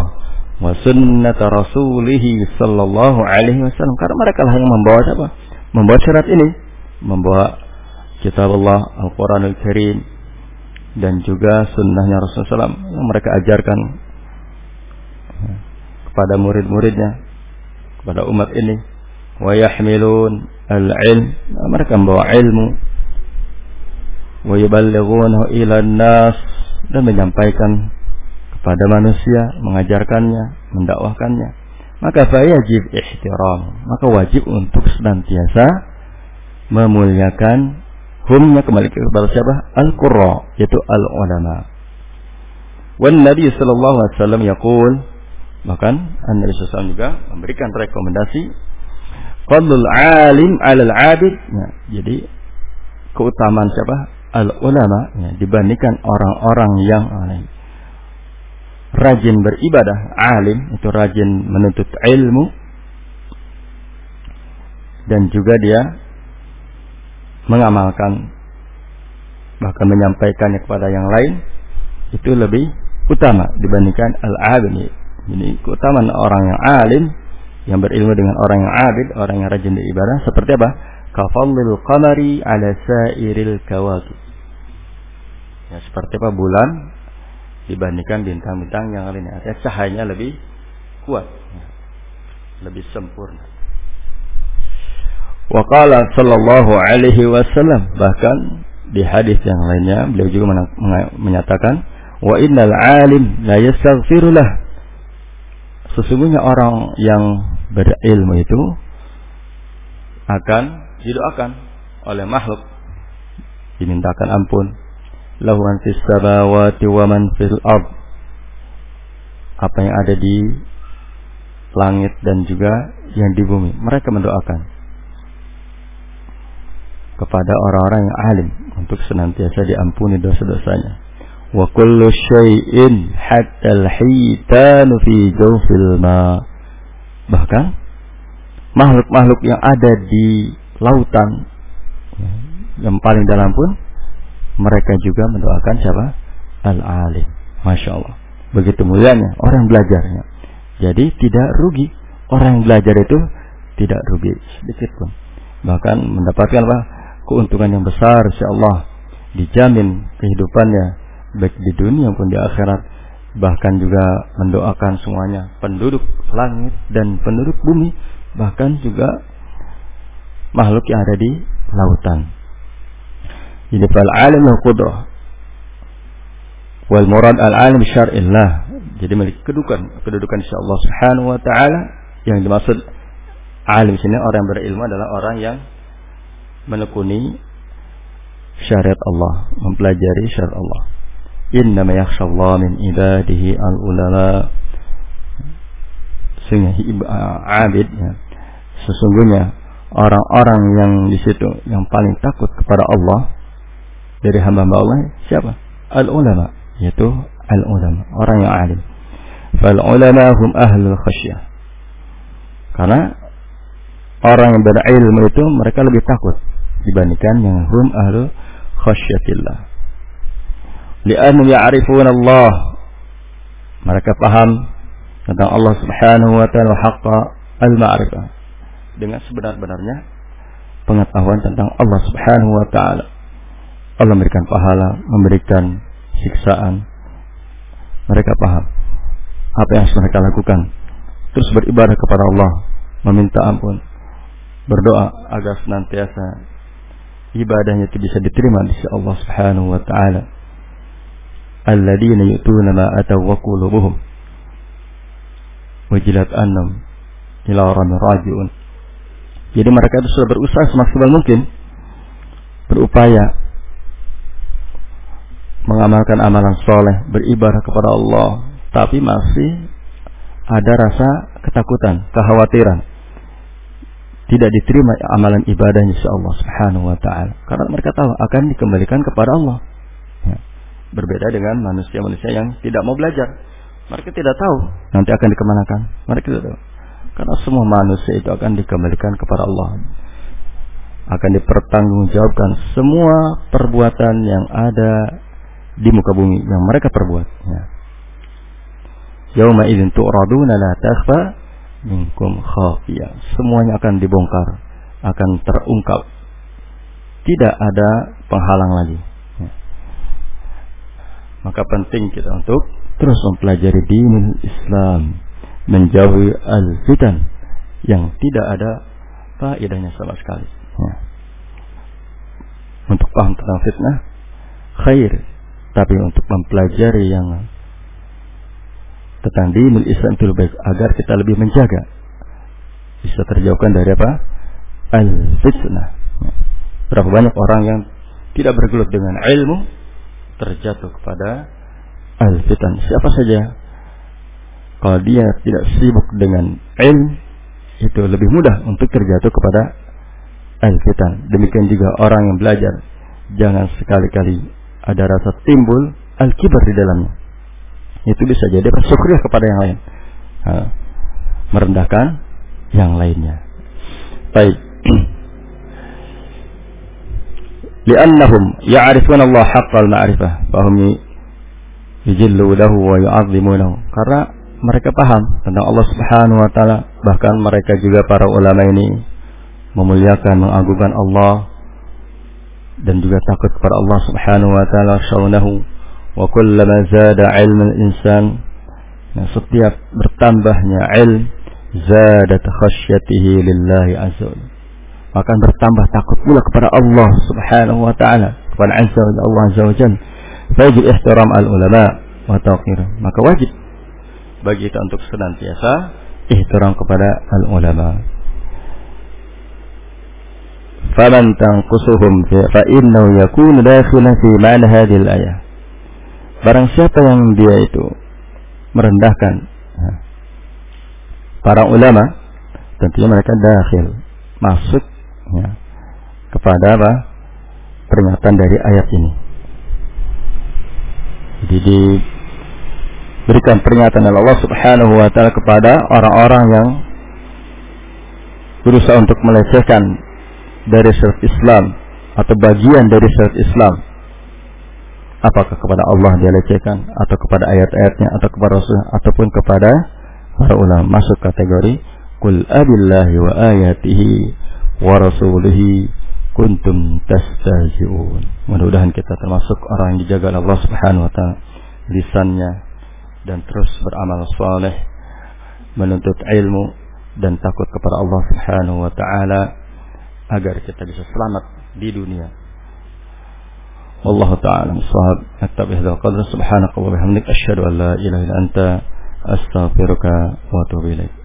wa 0.60 0.70
sunnat 0.86 1.38
rasulih 1.40 2.22
sallallahu 2.60 3.18
alaihi 3.26 3.62
wasallam. 3.62 3.96
Karena 3.98 4.16
mereka 4.22 4.40
lah 4.46 4.54
yang 4.54 4.70
membawa 4.70 5.00
apa? 5.02 5.26
Membawa 5.74 5.98
syarat 5.98 6.26
ini, 6.30 6.48
membawa 7.00 7.58
kitab 8.20 8.52
Allah, 8.52 8.80
Al-Qur'anul 9.08 9.56
Karim 9.60 10.04
dan 10.98 11.22
juga 11.22 11.70
sunnahnya 11.70 12.16
Rasulullah 12.18 12.66
SAW 12.66 12.74
yang 12.76 13.06
mereka 13.06 13.28
ajarkan 13.40 13.78
kepada 16.10 16.34
murid-muridnya 16.36 17.10
kepada 18.02 18.26
umat 18.26 18.50
ini. 18.52 18.76
Wa 19.40 19.56
yahmilun 19.56 20.32
al-ilm 20.68 21.26
mereka 21.72 21.96
membawa 21.96 22.28
ilmu. 22.34 22.66
Wa 24.50 24.56
yuballighunahu 24.56 25.52
ila 25.64 25.84
nas 25.84 26.36
dan 26.92 27.06
menyampaikan 27.06 27.92
kepada 28.58 28.84
manusia 28.92 29.56
mengajarkannya 29.64 30.44
mendakwahkannya. 30.76 31.48
Maka 32.00 32.28
wajib 32.28 32.82
ihtiram 32.92 33.60
maka 33.84 34.06
wajib 34.08 34.42
untuk 34.48 34.84
senantiasa 34.96 35.89
memuliakan 36.70 37.82
humnya 38.30 38.62
kembali 38.62 38.88
kepada 38.88 39.26
siapa 39.34 39.54
al-qurra 39.74 40.54
yaitu 40.54 40.78
al-ulama 40.78 41.66
wan 43.02 43.26
nabi 43.26 43.50
sallallahu 43.50 43.96
alaihi 43.98 44.16
wasallam 44.18 44.42
yaqul 44.46 44.92
bahkan 45.60 46.16
Nabi 46.24 46.56
SAW 46.56 46.88
juga 46.88 47.20
memberikan 47.36 47.68
rekomendasi 47.68 48.48
Fadlul 49.50 49.86
alim 49.90 50.62
alal 50.62 50.94
abid. 50.94 51.34
Ya, 51.34 51.66
jadi 51.98 52.22
keutamaan 53.18 53.66
siapa? 53.74 53.96
Al 54.30 54.48
ulama 54.62 55.00
ya, 55.18 55.30
dibandingkan 55.42 55.98
orang-orang 56.06 56.72
yang 56.86 57.04
alim. 57.10 57.44
Rajin 58.94 59.36
beribadah, 59.42 59.98
alim 60.38 60.78
itu 60.78 60.86
rajin 60.86 61.30
menuntut 61.50 61.90
ilmu 61.90 62.44
dan 65.10 65.26
juga 65.34 65.54
dia 65.58 65.80
mengamalkan 67.50 68.30
bahkan 69.60 69.86
menyampaikannya 69.90 70.62
kepada 70.62 70.86
yang 70.88 71.04
lain 71.10 71.42
itu 72.14 72.30
lebih 72.32 72.70
utama 73.10 73.44
dibandingkan 73.58 74.14
al-alim. 74.22 74.88
Jadi 75.30 75.48
keutamaan 75.66 76.08
orang 76.08 76.42
yang 76.46 76.60
alim 76.62 77.04
yang 77.68 77.78
berilmu 77.82 78.14
dengan 78.16 78.34
orang 78.40 78.58
yang 78.64 78.74
abid, 78.88 79.08
orang 79.20 79.36
yang 79.44 79.48
rajin 79.52 79.72
beribadah 79.76 80.16
seperti 80.24 80.50
apa? 80.56 80.68
Kafallil 81.10 81.74
qamari 81.84 82.40
ala 82.40 82.70
sairil 82.86 83.58
kawakib. 83.66 84.16
Ya, 85.70 85.78
seperti 85.86 86.18
apa 86.18 86.30
bulan 86.34 86.68
dibandingkan 87.70 88.26
bintang-bintang 88.26 88.94
yang 88.94 89.10
lainnya. 89.10 89.38
Artinya 89.38 89.56
cahayanya 89.62 90.04
lebih 90.08 90.34
kuat, 91.06 91.26
ya. 91.26 91.66
lebih 92.66 92.82
sempurna. 92.90 93.49
Wa 95.50 95.62
qala 95.66 96.06
sallallahu 96.14 96.72
alaihi 96.78 97.26
wasallam. 97.26 97.90
Bahkan 97.98 98.36
di 98.94 99.02
hadis 99.02 99.38
yang 99.42 99.58
lainnya 99.58 100.06
beliau 100.06 100.30
juga 100.30 100.46
menyatakan 101.18 101.82
wa 102.22 102.38
innal 102.38 102.74
alim 102.74 103.46
la 103.46 103.58
yastaghfirullah 103.58 104.48
sesungguhnya 105.94 106.38
orang 106.38 106.94
yang 106.98 107.22
berilmu 107.74 108.34
itu 108.38 108.60
akan 110.30 110.62
didoakan 111.02 111.50
oleh 112.06 112.24
makhluk. 112.30 112.62
Dimintakan 113.82 114.28
ampun. 114.30 114.66
Lahu 115.40 115.58
an 115.58 115.76
fis 115.82 115.98
samawati 116.06 116.84
wa 116.86 117.04
man 117.10 117.32
fil 117.34 117.58
ard. 117.64 117.86
Apa 119.58 119.78
yang 119.82 119.94
ada 120.04 120.14
di 120.14 120.36
langit 121.74 122.12
dan 122.22 122.46
juga 122.46 122.70
yang 123.18 123.34
di 123.34 123.42
bumi. 123.42 123.74
Mereka 123.74 124.12
mendoakan 124.12 124.79
kepada 127.20 127.52
orang-orang 127.68 128.00
yang 128.08 128.18
alim 128.32 128.48
untuk 128.80 128.96
senantiasa 129.04 129.68
diampuni 129.68 130.16
dosa-dosanya 130.16 130.96
wa 131.52 131.68
kullu 131.68 132.08
syai'in 132.08 133.12
hatta 133.12 133.68
al-hitan 133.68 134.88
fi 135.04 135.16
jawfil 135.36 136.00
ma 136.00 136.40
Bahkan 137.30 137.64
makhluk-makhluk 138.74 139.40
yang 139.46 139.60
ada 139.62 139.90
di 140.10 140.50
lautan 140.82 141.46
yang 142.82 142.98
paling 142.98 143.24
dalam 143.30 143.54
pun 143.54 143.78
mereka 144.60 144.92
juga 145.00 145.24
mendoakan 145.30 145.76
siapa? 145.80 146.04
Al-alim. 146.66 147.28
Masya 147.64 147.90
Allah. 147.96 148.14
Begitu 148.50 148.82
mulianya 148.82 149.30
orang 149.40 149.70
belajarnya. 149.70 150.22
Jadi 150.82 151.04
tidak 151.16 151.48
rugi. 151.62 151.86
Orang 152.30 152.60
yang 152.60 152.64
belajar 152.66 152.94
itu 152.94 153.18
tidak 153.78 154.00
rugi 154.10 154.32
sedikit 154.60 154.90
pun. 154.98 155.10
Bahkan 155.66 155.96
mendapatkan 155.98 156.62
apa? 156.66 156.78
Keuntungan 157.30 157.78
yang 157.78 157.84
besar 157.86 158.26
insya 158.26 158.46
Allah. 158.50 158.76
Dijamin 159.38 160.10
kehidupannya 160.18 160.98
baik 161.38 161.54
di 161.54 161.72
dunia 161.78 162.10
maupun 162.10 162.26
di 162.26 162.34
akhirat 162.34 162.80
bahkan 163.38 163.78
juga 163.78 164.02
mendoakan 164.42 164.98
semuanya 165.06 165.54
penduduk 165.62 166.02
langit 166.34 166.74
dan 166.90 167.22
penduduk 167.22 167.54
bumi 167.62 167.94
bahkan 168.34 168.74
juga 168.82 169.06
makhluk 170.50 170.82
yang 170.90 170.98
ada 170.98 171.14
di 171.14 171.30
lautan 171.70 172.18
jadi 173.70 173.86
fal 173.86 174.10
alim 174.26 174.42
qudrah 174.66 175.06
wal 176.90 177.06
murad 177.06 177.38
al 177.38 177.54
alim 177.54 177.86
syar'illah 177.86 178.66
jadi 178.98 179.14
milik 179.14 179.38
kedudukan 179.46 180.02
kedudukan 180.02 180.38
Allah 180.50 180.78
subhanahu 180.82 181.30
wa 181.30 181.38
taala 181.38 181.80
yang 182.26 182.42
dimaksud 182.42 182.82
alim 183.70 183.94
sini 183.94 184.18
orang 184.18 184.42
yang 184.42 184.50
berilmu 184.50 184.82
adalah 184.82 185.08
orang 185.22 185.36
yang 185.38 185.56
menekuni 186.70 187.34
syariat 188.70 189.00
Allah 189.10 189.50
mempelajari 189.58 190.24
syariat 190.30 190.54
Allah 190.54 190.82
innama 191.50 191.92
yakhshallah 191.98 192.62
min 192.62 192.72
ibadihi 192.94 193.58
al-ulama 193.58 194.54
sehingga 196.46 196.78
abid 197.66 197.90
ya. 197.90 198.10
sesungguhnya 198.86 199.50
orang-orang 199.90 200.62
yang 200.78 200.92
di 201.10 201.18
situ 201.18 201.48
yang 201.66 201.82
paling 201.90 202.14
takut 202.22 202.50
kepada 202.54 202.86
Allah 202.86 203.34
dari 204.22 204.38
hamba-hamba 204.38 204.76
Allah 204.78 204.98
siapa? 205.26 205.50
Al-ulama 205.90 206.54
yaitu 206.78 207.10
al-ulama 207.50 208.06
orang 208.14 208.36
yang 208.40 208.52
alim 208.54 208.80
fal 209.58 209.78
ulama 209.82 210.30
hum 210.30 210.50
ahlul 210.54 210.96
khasyah 210.96 211.38
karena 212.78 213.18
orang 214.22 214.54
yang 214.54 214.62
berilmu 214.62 215.20
itu 215.26 215.42
mereka 215.58 215.82
lebih 215.82 216.02
takut 216.06 216.38
dibandingkan 216.84 217.34
yang 217.44 217.58
hum 217.68 217.86
ahlu 217.92 218.22
khasyatillah 218.80 219.58
li'annahum 221.04 221.48
ya'rifun 221.48 222.06
Allah 222.08 222.52
mereka 223.84 224.12
paham 224.20 224.68
tentang 225.24 225.48
Allah 225.48 225.74
Subhanahu 225.80 226.32
wa 226.36 226.46
taala 226.52 226.74
haqqa 226.76 227.18
al-ma'rifah 227.64 228.24
dengan 229.00 229.20
sebenar-benarnya 229.24 230.20
pengetahuan 230.90 231.40
tentang 231.40 231.70
Allah 231.78 232.00
Subhanahu 232.02 232.52
wa 232.52 232.66
taala. 232.74 233.04
Allah 234.00 234.16
memberikan 234.16 234.44
pahala, 234.48 234.88
memberikan 235.04 235.64
siksaan. 236.24 236.88
Mereka 238.10 238.32
paham 238.42 238.64
apa 239.50 239.72
yang 239.76 239.86
mereka 239.86 240.18
lakukan. 240.18 240.60
Terus 241.30 241.48
beribadah 241.54 241.94
kepada 241.94 242.22
Allah, 242.34 242.50
meminta 243.06 243.40
ampun, 243.44 243.78
berdoa 244.66 245.14
agar 245.30 245.62
senantiasa 245.62 246.42
ibadahnya 247.36 247.86
itu 247.86 247.98
bisa 248.02 248.18
diterima 248.18 248.66
di 248.66 248.74
sisi 248.74 248.88
Allah 248.90 249.14
Subhanahu 249.20 249.66
wa 249.70 249.80
taala. 249.82 250.22
Alladzina 251.68 252.24
yu'tuna 252.26 252.70
ma 252.74 252.86
ataw 252.98 253.20
wa 253.20 253.36
qulubuhum. 253.38 253.94
Wajilat 255.90 256.30
annam 256.34 256.82
ila 257.50 257.74
rajiun. 257.74 258.48
Jadi 259.50 259.68
mereka 259.70 259.94
itu 260.02 260.08
sudah 260.14 260.28
berusaha 260.30 260.64
semaksimal 260.70 261.10
mungkin 261.10 261.38
berupaya 262.70 263.34
mengamalkan 265.66 266.22
amalan 266.22 266.54
soleh 266.62 267.02
beribadah 267.10 267.58
kepada 267.66 267.88
Allah 267.90 268.28
tapi 268.70 269.02
masih 269.02 269.66
ada 270.50 270.72
rasa 270.78 271.08
ketakutan, 271.46 272.06
kekhawatiran. 272.10 272.89
Tidak 274.30 274.46
diterima 274.46 274.92
amalan 275.18 275.42
ibadahnya 275.42 275.98
Allah 276.06 276.34
subhanahu 276.38 276.84
wa 276.86 276.96
ta'ala. 277.02 277.34
Karena 277.50 277.66
mereka 277.66 277.90
tahu 277.90 278.06
akan 278.06 278.42
dikembalikan 278.54 279.02
kepada 279.02 279.30
Allah. 279.34 279.58
Ya. 280.22 280.38
Berbeda 280.94 281.34
dengan 281.34 281.58
manusia-manusia 281.66 282.30
yang 282.30 282.54
tidak 282.62 282.82
mau 282.86 282.94
belajar. 282.94 283.26
Mereka 283.90 284.14
tidak 284.14 284.38
tahu 284.38 284.56
nanti 284.94 285.10
akan 285.10 285.28
dikemanakan. 285.34 285.80
Mereka 286.14 286.26
tidak 286.30 286.44
tahu. 286.46 286.58
Karena 287.18 287.34
semua 287.42 287.64
manusia 287.66 288.22
itu 288.22 288.30
akan 288.30 288.54
dikembalikan 288.54 289.12
kepada 289.18 289.42
Allah. 289.50 289.68
Akan 291.10 291.30
dipertanggungjawabkan 291.34 292.50
semua 292.78 293.42
perbuatan 293.50 294.14
yang 294.22 294.44
ada 294.46 294.92
di 295.74 295.90
muka 295.90 296.14
bumi 296.14 296.38
yang 296.38 296.62
mereka 296.70 296.86
perbuat. 296.86 297.26
Ya. 297.26 297.62
Yauma 299.42 299.66
idzin 299.66 299.90
tu'raduna 299.90 300.54
la 300.54 300.72
takhfa 300.78 301.39
minkum 301.84 302.40
khafiyah. 302.40 303.12
Semuanya 303.36 303.80
akan 303.80 304.00
dibongkar, 304.00 304.48
akan 305.04 305.30
terungkap. 305.44 306.02
Tidak 307.24 307.54
ada 307.54 307.90
penghalang 308.28 308.72
lagi. 308.80 308.98
Ya. 309.40 309.50
Maka 311.44 311.62
penting 311.68 312.12
kita 312.12 312.28
untuk 312.32 312.62
terus 313.00 313.16
mempelajari 313.32 313.80
dinul 313.88 314.36
Islam, 314.44 315.20
menjauhi 315.68 316.36
al-fitan 316.36 317.28
yang 317.84 318.12
tidak 318.20 318.46
ada 318.56 318.70
faedahnya 319.40 319.92
sama 319.96 320.16
sekali. 320.20 320.48
Ya. 320.48 320.92
Untuk 322.90 323.08
paham 323.14 323.32
tentang 323.38 323.60
fitnah, 323.62 323.96
khair. 324.84 325.12
Tapi 325.70 325.94
untuk 326.02 326.26
mempelajari 326.26 327.06
yang 327.06 327.46
tentang 329.20 329.52
dinul 329.52 329.84
Islam 329.84 330.16
itu 330.16 330.32
baik 330.32 330.52
agar 330.56 330.90
kita 330.96 331.12
lebih 331.16 331.36
menjaga. 331.36 331.82
Bisa 333.04 333.20
terjauhkan 333.24 333.72
dari 333.72 333.90
apa? 333.92 334.10
Al 334.90 335.08
fitnah 335.40 336.00
berapa 336.90 337.06
banyak 337.06 337.34
orang 337.34 337.60
yang 337.62 337.80
tidak 338.34 338.58
bergelut 338.58 338.90
dengan 338.90 339.14
ilmu 339.22 339.56
terjatuh 340.42 340.90
kepada 340.90 341.46
al 342.18 342.34
fitnah 342.44 342.82
siapa 342.82 343.08
saja 343.14 343.38
kalau 344.82 344.98
dia 345.06 345.22
tidak 345.46 345.64
sibuk 345.78 346.06
dengan 346.18 346.58
ilmu 346.58 347.08
itu 347.80 348.00
lebih 348.04 348.28
mudah 348.34 348.66
untuk 348.66 348.90
terjatuh 348.90 349.30
kepada 349.30 349.62
al 350.66 350.76
fitnah 350.82 351.12
demikian 351.30 351.70
juga 351.70 351.88
orang 352.02 352.22
yang 352.26 352.38
belajar 352.42 352.74
jangan 353.38 353.70
sekali-kali 353.78 354.42
ada 354.82 355.06
rasa 355.06 355.30
timbul 355.46 355.94
al 356.18 356.30
kibar 356.34 356.62
di 356.66 356.74
dalamnya 356.74 357.10
itu 358.08 358.22
bisa 358.24 358.44
jadi 358.48 358.68
bersyukur 358.68 359.08
kepada 359.20 359.44
yang 359.44 359.58
lain. 359.60 359.76
Merendahkan 361.52 362.06
yang 362.72 362.96
lainnya. 362.96 363.44
Baik. 364.32 364.56
Ya'rifuna 368.70 369.26
Allah 369.26 369.44
haqqal 369.50 369.90
ma'rifah 369.90 370.32
fahum 370.54 370.94
yujillu 372.06 372.54
lahu 372.54 372.76
wa 372.86 372.96
yu'azzimunahu. 373.02 373.74
Karena 373.90 374.20
mereka 374.60 374.92
paham 374.92 375.42
tentang 375.42 375.64
Allah 375.66 375.86
Subhanahu 375.88 376.38
wa 376.38 376.50
taala. 376.52 376.76
Bahkan 377.02 377.34
mereka 377.40 377.76
juga 377.80 378.06
para 378.06 378.28
ulama 378.28 378.62
ini 378.70 378.86
memuliakan 379.74 380.34
mengagungkan 380.38 380.92
Allah. 380.94 381.50
Dan 382.80 383.04
juga 383.04 383.20
takut 383.28 383.50
kepada 383.60 383.74
Allah 383.76 383.98
Subhanahu 384.08 384.52
wa 384.54 384.64
taala. 384.70 384.94
Syaunahu 385.10 385.50
wa 386.18 386.26
kullama 386.26 386.86
zada 386.90 387.34
ilmu 387.42 387.66
insan 387.86 388.42
nah, 389.14 389.26
setiap 389.30 389.78
bertambahnya 389.94 390.80
ilm 391.06 391.30
zada 391.86 392.36
khasyatihi 392.38 393.46
lillahi 393.46 393.94
azza 393.94 394.30
wa 394.30 395.18
akan 395.22 395.36
bertambah 395.42 395.84
takut 395.90 396.18
pula 396.22 396.40
kepada 396.42 396.70
Allah 396.70 397.10
subhanahu 397.26 397.82
wa 397.82 397.94
ta'ala 397.94 398.38
kepada 398.54 398.72
azza 398.78 399.00
wa 399.02 399.22
Allah 399.26 399.42
azza 399.50 399.62
wa 399.66 399.74
jalla. 399.74 399.98
Wajib 400.50 400.82
ihtiram 400.82 401.30
al 401.34 401.46
ulama 401.46 401.84
wa 402.26 402.38
taqir 402.42 402.78
maka 403.02 403.18
wajib 403.26 403.50
bagi 404.46 404.70
kita 404.70 404.78
untuk 404.82 405.02
senantiasa 405.06 405.72
ihtiram 406.30 406.78
kepada 406.78 407.26
al 407.26 407.44
ulama 407.50 407.88
faman 410.94 411.34
tanqusuhum 411.38 412.14
fa 412.30 412.62
innahu 412.66 413.18
yakunu 413.18 413.62
dakhilan 413.62 414.14
fi 414.14 414.30
ma'na 414.38 414.66
hadhihi 414.66 415.00
al 415.06 415.10
ayah 415.10 415.34
Barang 416.40 416.72
siapa 416.72 416.98
yang 417.04 417.36
dia 417.36 417.54
itu 417.68 417.84
merendahkan 418.72 419.34
para 421.40 421.68
ulama, 421.68 422.16
tentunya 422.80 423.08
mereka 423.08 423.32
dakhil 423.36 423.86
masuk 424.40 424.84
ya, 425.36 425.48
kepada 426.32 426.66
apa? 426.80 426.92
peringatan 427.90 428.34
dari 428.38 428.56
ayat 428.56 428.86
ini. 428.86 429.10
Jadi 431.42 431.58
diberikan 433.26 433.58
peringatan 433.66 434.06
oleh 434.06 434.18
Allah 434.22 434.38
Subhanahu 434.38 434.92
wa 434.94 435.10
taala 435.10 435.34
kepada 435.34 435.90
orang-orang 435.90 436.44
yang 436.54 436.68
berusaha 438.62 438.94
untuk 438.94 439.18
melecehkan 439.26 439.82
dari 440.70 440.94
syariat 440.94 441.20
Islam 441.26 441.64
atau 442.14 442.34
bagian 442.38 442.86
dari 442.86 443.08
syariat 443.10 443.36
Islam 443.42 443.74
apakah 445.20 445.56
kepada 445.56 445.82
Allah 445.88 446.12
dia 446.20 446.30
lecehkan? 446.32 446.88
Atau 446.96 447.16
kepada 447.20 447.48
ayat-ayatnya? 447.52 448.08
Atau 448.20 448.28
kepada 448.32 448.60
Rasul 448.60 448.76
ataupun 448.96 449.26
kepada 449.32 449.70
para 450.36 450.54
ulama? 450.56 451.00
Masuk 451.00 451.20
kategori 451.20 451.80
kul 452.20 452.44
abillahi 452.48 453.16
wa 453.20 453.32
ayatihi 453.32 454.12
wa 454.80 454.96
rasulihi 455.00 455.88
kuntum 456.32 457.00
tastahzi'un. 457.04 458.48
Mudah-mudahan 458.48 458.92
kita 458.96 459.12
termasuk 459.20 459.58
orang 459.78 459.96
yang 459.96 459.98
dijaga 460.08 460.36
Allah 460.36 460.58
Subhanahu 460.60 461.06
wa 461.08 461.12
taala. 461.12 461.36
Lisannya 461.90 462.50
dan 463.26 463.44
terus 463.44 463.70
beramal 463.84 464.24
saleh 464.38 464.76
menuntut 465.76 466.16
ilmu 466.16 466.64
dan 467.20 467.36
takut 467.36 467.68
kepada 467.68 467.96
Allah 468.00 468.20
Subhanahu 468.32 468.78
wa 468.86 468.92
taala 468.94 469.40
agar 470.30 470.62
kita 470.62 470.82
bisa 470.86 471.02
selamat 471.02 471.44
di 471.76 471.90
dunia 471.90 472.30
والله 474.04 474.34
تعالى 474.34 474.72
الصواب 474.72 475.18
نكتب 475.42 475.72
هذا 475.72 475.90
القدر 475.90 476.22
سبحانك 476.22 476.78
وبحمدك 476.78 477.30
أشهد 477.30 477.58
أن 477.58 477.78
لا 477.78 477.94
إله 477.94 478.24
إلا 478.24 478.38
أنت 478.38 478.80
أستغفرك 479.26 480.04
وأتوب 480.52 480.84
إليك. 480.84 481.19